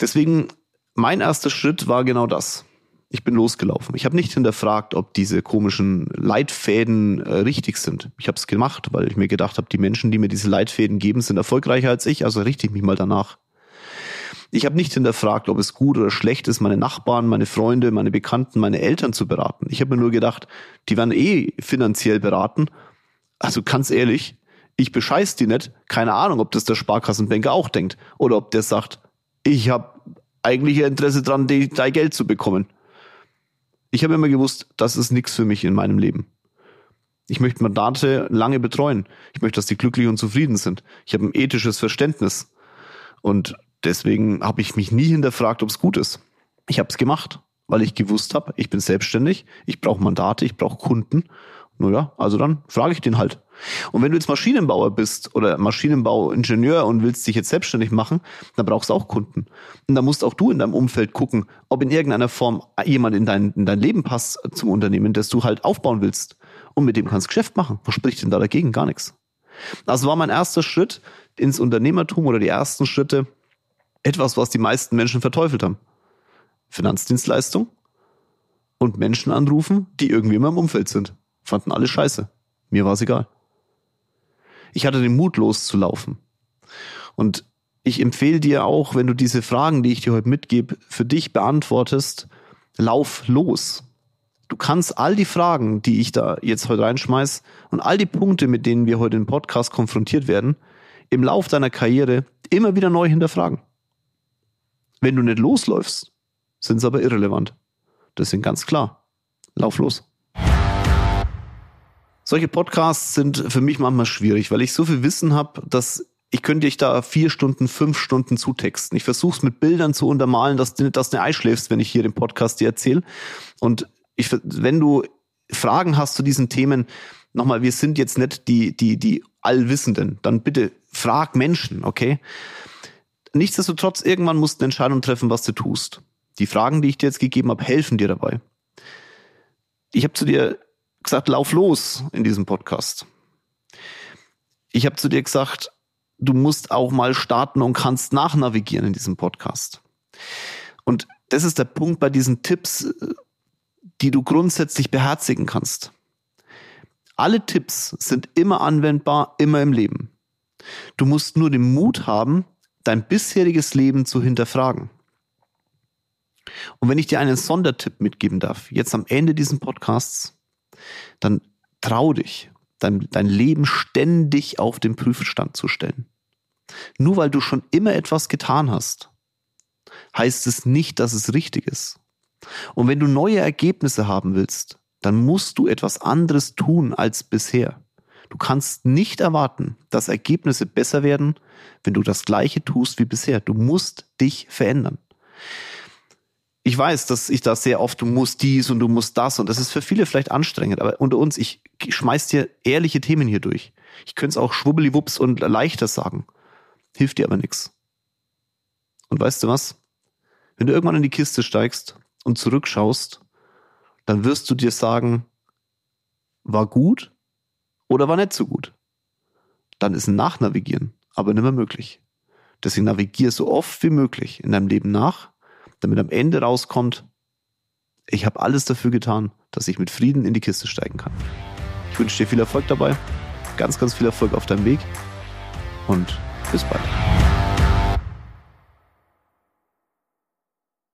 Deswegen, 0.00 0.48
mein 0.94 1.20
erster 1.20 1.50
Schritt 1.50 1.88
war 1.88 2.04
genau 2.04 2.26
das 2.26 2.64
ich 3.14 3.22
bin 3.22 3.36
losgelaufen. 3.36 3.94
Ich 3.94 4.04
habe 4.06 4.16
nicht 4.16 4.32
hinterfragt, 4.32 4.92
ob 4.92 5.14
diese 5.14 5.40
komischen 5.40 6.08
Leitfäden 6.16 7.20
äh, 7.20 7.32
richtig 7.36 7.76
sind. 7.76 8.10
Ich 8.18 8.26
habe 8.26 8.34
es 8.34 8.48
gemacht, 8.48 8.88
weil 8.90 9.06
ich 9.06 9.16
mir 9.16 9.28
gedacht 9.28 9.56
habe, 9.56 9.68
die 9.70 9.78
Menschen, 9.78 10.10
die 10.10 10.18
mir 10.18 10.26
diese 10.26 10.48
Leitfäden 10.48 10.98
geben, 10.98 11.20
sind 11.20 11.36
erfolgreicher 11.36 11.90
als 11.90 12.06
ich, 12.06 12.24
also 12.24 12.42
richte 12.42 12.66
ich 12.66 12.72
mich 12.72 12.82
mal 12.82 12.96
danach. 12.96 13.38
Ich 14.50 14.66
habe 14.66 14.74
nicht 14.74 14.92
hinterfragt, 14.94 15.48
ob 15.48 15.58
es 15.58 15.74
gut 15.74 15.96
oder 15.96 16.10
schlecht 16.10 16.48
ist, 16.48 16.60
meine 16.60 16.76
Nachbarn, 16.76 17.28
meine 17.28 17.46
Freunde, 17.46 17.92
meine 17.92 18.10
Bekannten, 18.10 18.58
meine 18.58 18.80
Eltern 18.80 19.12
zu 19.12 19.28
beraten. 19.28 19.66
Ich 19.68 19.80
habe 19.80 19.94
mir 19.94 20.02
nur 20.02 20.10
gedacht, 20.10 20.48
die 20.88 20.96
werden 20.96 21.12
eh 21.12 21.52
finanziell 21.60 22.18
beraten. 22.18 22.66
Also 23.38 23.62
ganz 23.62 23.92
ehrlich, 23.92 24.38
ich 24.76 24.90
bescheiß 24.90 25.36
die 25.36 25.46
nicht. 25.46 25.70
Keine 25.86 26.14
Ahnung, 26.14 26.40
ob 26.40 26.50
das 26.50 26.64
der 26.64 26.74
Sparkassenbanker 26.74 27.52
auch 27.52 27.68
denkt. 27.68 27.96
Oder 28.18 28.36
ob 28.36 28.50
der 28.50 28.62
sagt, 28.62 28.98
ich 29.44 29.68
habe 29.68 30.00
eigentlich 30.42 30.78
Interesse 30.78 31.22
dran, 31.22 31.46
dein 31.46 31.92
Geld 31.92 32.12
zu 32.12 32.26
bekommen. 32.26 32.66
Ich 33.94 34.02
habe 34.02 34.14
immer 34.14 34.28
gewusst, 34.28 34.66
das 34.76 34.96
ist 34.96 35.12
nichts 35.12 35.36
für 35.36 35.44
mich 35.44 35.64
in 35.64 35.72
meinem 35.72 36.00
Leben. 36.00 36.26
Ich 37.28 37.38
möchte 37.38 37.62
Mandate 37.62 38.26
lange 38.28 38.58
betreuen. 38.58 39.06
Ich 39.34 39.40
möchte, 39.40 39.58
dass 39.58 39.66
die 39.66 39.76
glücklich 39.78 40.08
und 40.08 40.16
zufrieden 40.16 40.56
sind. 40.56 40.82
Ich 41.06 41.14
habe 41.14 41.26
ein 41.26 41.30
ethisches 41.32 41.78
Verständnis. 41.78 42.50
Und 43.22 43.54
deswegen 43.84 44.42
habe 44.42 44.62
ich 44.62 44.74
mich 44.74 44.90
nie 44.90 45.04
hinterfragt, 45.04 45.62
ob 45.62 45.68
es 45.68 45.78
gut 45.78 45.96
ist. 45.96 46.18
Ich 46.68 46.80
habe 46.80 46.88
es 46.90 46.96
gemacht, 46.96 47.38
weil 47.68 47.82
ich 47.82 47.94
gewusst 47.94 48.34
habe, 48.34 48.52
ich 48.56 48.68
bin 48.68 48.80
selbstständig, 48.80 49.46
ich 49.64 49.80
brauche 49.80 50.02
Mandate, 50.02 50.44
ich 50.44 50.56
brauche 50.56 50.76
Kunden 50.76 51.22
naja, 51.78 52.12
also 52.16 52.38
dann 52.38 52.62
frage 52.68 52.92
ich 52.92 53.00
den 53.00 53.18
halt. 53.18 53.40
Und 53.92 54.02
wenn 54.02 54.10
du 54.10 54.16
jetzt 54.16 54.28
Maschinenbauer 54.28 54.94
bist 54.94 55.34
oder 55.34 55.58
Maschinenbauingenieur 55.58 56.86
und 56.86 57.02
willst 57.02 57.26
dich 57.26 57.36
jetzt 57.36 57.48
selbstständig 57.48 57.90
machen, 57.90 58.20
dann 58.56 58.66
brauchst 58.66 58.90
du 58.90 58.94
auch 58.94 59.08
Kunden. 59.08 59.46
Und 59.88 59.94
dann 59.94 60.04
musst 60.04 60.24
auch 60.24 60.34
du 60.34 60.50
in 60.50 60.58
deinem 60.58 60.74
Umfeld 60.74 61.12
gucken, 61.12 61.46
ob 61.68 61.82
in 61.82 61.90
irgendeiner 61.90 62.28
Form 62.28 62.62
jemand 62.84 63.16
in 63.16 63.26
dein, 63.26 63.52
in 63.52 63.66
dein 63.66 63.80
Leben 63.80 64.02
passt 64.02 64.38
zum 64.52 64.70
Unternehmen, 64.70 65.12
das 65.12 65.28
du 65.28 65.44
halt 65.44 65.64
aufbauen 65.64 66.00
willst. 66.00 66.36
Und 66.74 66.84
mit 66.84 66.96
dem 66.96 67.06
kannst 67.06 67.26
du 67.26 67.28
Geschäft 67.28 67.56
machen. 67.56 67.80
Was 67.84 67.94
spricht 67.94 68.22
denn 68.22 68.30
da 68.30 68.38
dagegen? 68.38 68.72
Gar 68.72 68.86
nichts. 68.86 69.14
Das 69.86 70.04
war 70.04 70.16
mein 70.16 70.30
erster 70.30 70.62
Schritt 70.62 71.00
ins 71.36 71.60
Unternehmertum 71.60 72.26
oder 72.26 72.38
die 72.38 72.48
ersten 72.48 72.86
Schritte. 72.86 73.26
Etwas, 74.02 74.36
was 74.36 74.50
die 74.50 74.58
meisten 74.58 74.96
Menschen 74.96 75.20
verteufelt 75.20 75.62
haben. 75.62 75.78
Finanzdienstleistung 76.68 77.68
und 78.78 78.98
Menschen 78.98 79.32
anrufen, 79.32 79.86
die 80.00 80.10
irgendwie 80.10 80.36
in 80.36 80.42
meinem 80.42 80.58
Umfeld 80.58 80.88
sind. 80.88 81.14
Fanden 81.44 81.72
alle 81.72 81.86
scheiße. 81.86 82.28
Mir 82.70 82.84
war 82.84 82.94
es 82.94 83.02
egal. 83.02 83.28
Ich 84.72 84.86
hatte 84.86 85.00
den 85.00 85.14
Mut 85.14 85.36
loszulaufen. 85.36 86.18
Und 87.14 87.44
ich 87.84 88.00
empfehle 88.00 88.40
dir 88.40 88.64
auch, 88.64 88.94
wenn 88.94 89.06
du 89.06 89.14
diese 89.14 89.42
Fragen, 89.42 89.82
die 89.82 89.92
ich 89.92 90.00
dir 90.00 90.12
heute 90.12 90.28
mitgebe, 90.28 90.76
für 90.88 91.04
dich 91.04 91.32
beantwortest, 91.32 92.28
lauf 92.76 93.28
los. 93.28 93.84
Du 94.48 94.56
kannst 94.56 94.98
all 94.98 95.14
die 95.14 95.24
Fragen, 95.24 95.82
die 95.82 96.00
ich 96.00 96.12
da 96.12 96.38
jetzt 96.42 96.68
heute 96.68 96.82
reinschmeiß 96.82 97.42
und 97.70 97.80
all 97.80 97.98
die 97.98 98.06
Punkte, 98.06 98.48
mit 98.48 98.66
denen 98.66 98.86
wir 98.86 98.98
heute 98.98 99.16
im 99.16 99.26
Podcast 99.26 99.70
konfrontiert 99.70 100.26
werden, 100.26 100.56
im 101.10 101.22
Lauf 101.22 101.48
deiner 101.48 101.70
Karriere 101.70 102.24
immer 102.50 102.74
wieder 102.74 102.90
neu 102.90 103.08
hinterfragen. 103.08 103.60
Wenn 105.00 105.16
du 105.16 105.22
nicht 105.22 105.38
losläufst, 105.38 106.12
sind 106.60 106.80
sie 106.80 106.86
aber 106.86 107.02
irrelevant. 107.02 107.54
Das 108.14 108.30
sind 108.30 108.42
ganz 108.42 108.64
klar. 108.64 109.04
Lauf 109.54 109.78
los. 109.78 110.04
Solche 112.24 112.48
Podcasts 112.48 113.14
sind 113.14 113.44
für 113.48 113.60
mich 113.60 113.78
manchmal 113.78 114.06
schwierig, 114.06 114.50
weil 114.50 114.62
ich 114.62 114.72
so 114.72 114.84
viel 114.84 115.02
Wissen 115.02 115.34
habe, 115.34 115.62
dass 115.66 116.06
ich 116.30 116.42
könnte 116.42 116.66
dich 116.66 116.76
da 116.76 117.00
vier 117.02 117.30
Stunden, 117.30 117.68
fünf 117.68 117.96
Stunden 117.96 118.36
zutexten. 118.36 118.96
Ich 118.96 119.04
versuche 119.04 119.36
es 119.36 119.42
mit 119.42 119.60
Bildern 119.60 119.94
zu 119.94 120.08
untermalen, 120.08 120.56
dass 120.56 120.74
du 120.74 120.82
nicht 120.82 120.96
das 120.96 121.14
Ei 121.14 121.32
schläfst, 121.32 121.70
wenn 121.70 121.78
ich 121.78 121.90
hier 121.90 122.02
den 122.02 122.12
Podcast 122.12 122.60
dir 122.60 122.68
erzähle. 122.68 123.02
Und 123.60 123.86
ich, 124.16 124.30
wenn 124.42 124.80
du 124.80 125.04
Fragen 125.52 125.96
hast 125.96 126.14
zu 126.14 126.24
diesen 126.24 126.48
Themen, 126.48 126.86
nochmal, 127.34 127.62
wir 127.62 127.70
sind 127.70 127.98
jetzt 127.98 128.18
nicht 128.18 128.48
die, 128.48 128.76
die, 128.76 128.96
die 128.96 129.22
Allwissenden, 129.42 130.18
dann 130.22 130.40
bitte 130.40 130.72
frag 130.90 131.36
Menschen, 131.36 131.84
okay? 131.84 132.18
nichtsdestotrotz, 133.34 134.00
irgendwann 134.00 134.36
musst 134.36 134.60
du 134.60 134.64
eine 134.64 134.66
Entscheidung 134.66 135.02
treffen, 135.02 135.30
was 135.30 135.42
du 135.42 135.52
tust. 135.52 136.00
Die 136.38 136.46
Fragen, 136.46 136.82
die 136.82 136.88
ich 136.88 136.98
dir 136.98 137.06
jetzt 137.06 137.20
gegeben 137.20 137.50
habe, 137.50 137.62
helfen 137.62 137.98
dir 137.98 138.08
dabei. 138.08 138.40
Ich 139.92 140.04
habe 140.04 140.14
zu 140.14 140.24
dir 140.24 140.58
gesagt, 141.04 141.28
lauf 141.28 141.52
los 141.52 142.04
in 142.12 142.24
diesem 142.24 142.46
Podcast. 142.46 143.06
Ich 144.72 144.86
habe 144.86 144.96
zu 144.96 145.08
dir 145.08 145.22
gesagt, 145.22 145.70
du 146.18 146.32
musst 146.32 146.70
auch 146.70 146.90
mal 146.90 147.14
starten 147.14 147.62
und 147.62 147.74
kannst 147.74 148.12
nachnavigieren 148.12 148.88
in 148.88 148.92
diesem 148.92 149.16
Podcast. 149.16 149.82
Und 150.84 151.06
das 151.28 151.44
ist 151.44 151.58
der 151.58 151.64
Punkt 151.64 152.00
bei 152.00 152.10
diesen 152.10 152.42
Tipps, 152.42 152.92
die 154.00 154.10
du 154.10 154.22
grundsätzlich 154.22 154.90
beherzigen 154.90 155.46
kannst. 155.46 155.92
Alle 157.16 157.46
Tipps 157.46 157.94
sind 157.98 158.28
immer 158.34 158.60
anwendbar, 158.60 159.34
immer 159.38 159.62
im 159.62 159.72
Leben. 159.72 160.10
Du 160.96 161.06
musst 161.06 161.36
nur 161.36 161.50
den 161.50 161.74
Mut 161.74 162.06
haben, 162.06 162.44
dein 162.82 163.06
bisheriges 163.06 163.74
Leben 163.74 164.06
zu 164.06 164.22
hinterfragen. 164.22 164.90
Und 166.78 166.88
wenn 166.88 166.98
ich 166.98 167.06
dir 167.06 167.20
einen 167.20 167.36
Sondertipp 167.36 168.00
mitgeben 168.00 168.40
darf, 168.40 168.70
jetzt 168.70 168.94
am 168.94 169.04
Ende 169.08 169.34
dieses 169.34 169.58
Podcasts, 169.58 170.33
dann 171.20 171.40
trau 171.80 172.12
dich, 172.12 172.50
dein, 172.78 173.06
dein 173.10 173.26
Leben 173.26 173.66
ständig 173.66 174.58
auf 174.58 174.80
den 174.80 174.96
Prüfstand 174.96 175.56
zu 175.56 175.68
stellen. 175.68 176.06
Nur 176.98 177.16
weil 177.16 177.30
du 177.30 177.40
schon 177.40 177.62
immer 177.70 177.94
etwas 177.94 178.28
getan 178.28 178.70
hast, 178.70 179.10
heißt 180.16 180.46
es 180.46 180.66
nicht, 180.66 180.98
dass 180.98 181.12
es 181.12 181.34
richtig 181.34 181.66
ist. 181.66 182.00
Und 182.74 182.88
wenn 182.88 183.00
du 183.00 183.06
neue 183.06 183.38
Ergebnisse 183.38 184.06
haben 184.06 184.34
willst, 184.34 184.78
dann 185.00 185.16
musst 185.16 185.58
du 185.58 185.66
etwas 185.66 186.00
anderes 186.00 186.54
tun 186.54 186.94
als 186.94 187.22
bisher. 187.22 187.82
Du 188.30 188.38
kannst 188.38 188.84
nicht 188.84 189.20
erwarten, 189.20 189.76
dass 189.90 190.08
Ergebnisse 190.08 190.66
besser 190.66 191.02
werden, 191.02 191.34
wenn 191.84 191.94
du 191.94 192.02
das 192.02 192.24
gleiche 192.24 192.64
tust 192.64 192.98
wie 192.98 193.04
bisher. 193.04 193.40
Du 193.40 193.54
musst 193.54 194.06
dich 194.20 194.46
verändern. 194.48 194.98
Ich 196.64 196.76
weiß, 196.76 197.06
dass 197.06 197.30
ich 197.30 197.42
da 197.42 197.54
sehr 197.54 197.80
oft, 197.80 198.00
du 198.00 198.06
musst 198.06 198.42
dies 198.42 198.70
und 198.70 198.80
du 198.80 198.88
musst 198.88 199.16
das 199.18 199.38
und 199.38 199.48
das 199.48 199.58
ist 199.58 199.70
für 199.70 199.82
viele 199.82 200.06
vielleicht 200.06 200.30
anstrengend, 200.30 200.80
aber 200.80 201.00
unter 201.00 201.18
uns, 201.18 201.38
ich 201.38 201.62
schmeiß 201.86 202.26
dir 202.28 202.48
ehrliche 202.64 203.00
Themen 203.00 203.28
hier 203.28 203.40
durch. 203.40 203.72
Ich 204.06 204.14
könnte 204.14 204.30
es 204.30 204.36
auch 204.38 204.52
schwubbeliwupps 204.52 205.18
und 205.18 205.40
leichter 205.40 205.86
sagen. 205.86 206.26
Hilft 206.96 207.18
dir 207.18 207.26
aber 207.26 207.36
nichts. 207.36 207.72
Und 209.08 209.20
weißt 209.20 209.42
du 209.42 209.48
was? 209.48 209.76
Wenn 210.56 210.66
du 210.66 210.72
irgendwann 210.72 210.96
in 210.96 211.02
die 211.02 211.10
Kiste 211.10 211.42
steigst 211.42 211.96
und 212.24 212.38
zurückschaust, 212.38 213.20
dann 214.06 214.24
wirst 214.24 214.50
du 214.50 214.54
dir 214.54 214.70
sagen, 214.70 215.26
war 216.44 216.66
gut 216.66 217.12
oder 217.88 218.08
war 218.08 218.16
nicht 218.16 218.32
so 218.32 218.46
gut. 218.46 218.72
Dann 219.78 219.94
ist 219.94 220.06
ein 220.06 220.16
Nachnavigieren 220.16 220.94
aber 221.14 221.32
nicht 221.32 221.42
mehr 221.42 221.52
möglich. 221.52 222.00
Deswegen 222.62 222.84
navigier 222.84 223.30
so 223.30 223.50
oft 223.50 223.82
wie 223.82 223.90
möglich 223.90 224.42
in 224.42 224.52
deinem 224.52 224.68
Leben 224.68 224.90
nach, 224.90 225.30
damit 225.84 225.98
am 225.98 226.10
Ende 226.10 226.40
rauskommt, 226.40 227.04
ich 228.06 228.26
habe 228.26 228.40
alles 228.40 228.64
dafür 228.64 228.90
getan, 228.90 229.32
dass 229.50 229.68
ich 229.68 229.78
mit 229.78 229.90
Frieden 229.90 230.24
in 230.24 230.34
die 230.34 230.40
Kiste 230.40 230.66
steigen 230.66 230.98
kann. 230.98 231.12
Ich 231.92 231.98
wünsche 231.98 232.16
dir 232.18 232.26
viel 232.26 232.40
Erfolg 232.40 232.66
dabei, 232.68 232.96
ganz, 233.56 233.78
ganz 233.78 233.94
viel 233.94 234.06
Erfolg 234.06 234.34
auf 234.34 234.46
deinem 234.46 234.64
Weg 234.64 234.80
und 235.86 236.18
bis 236.50 236.64
bald. 236.64 237.33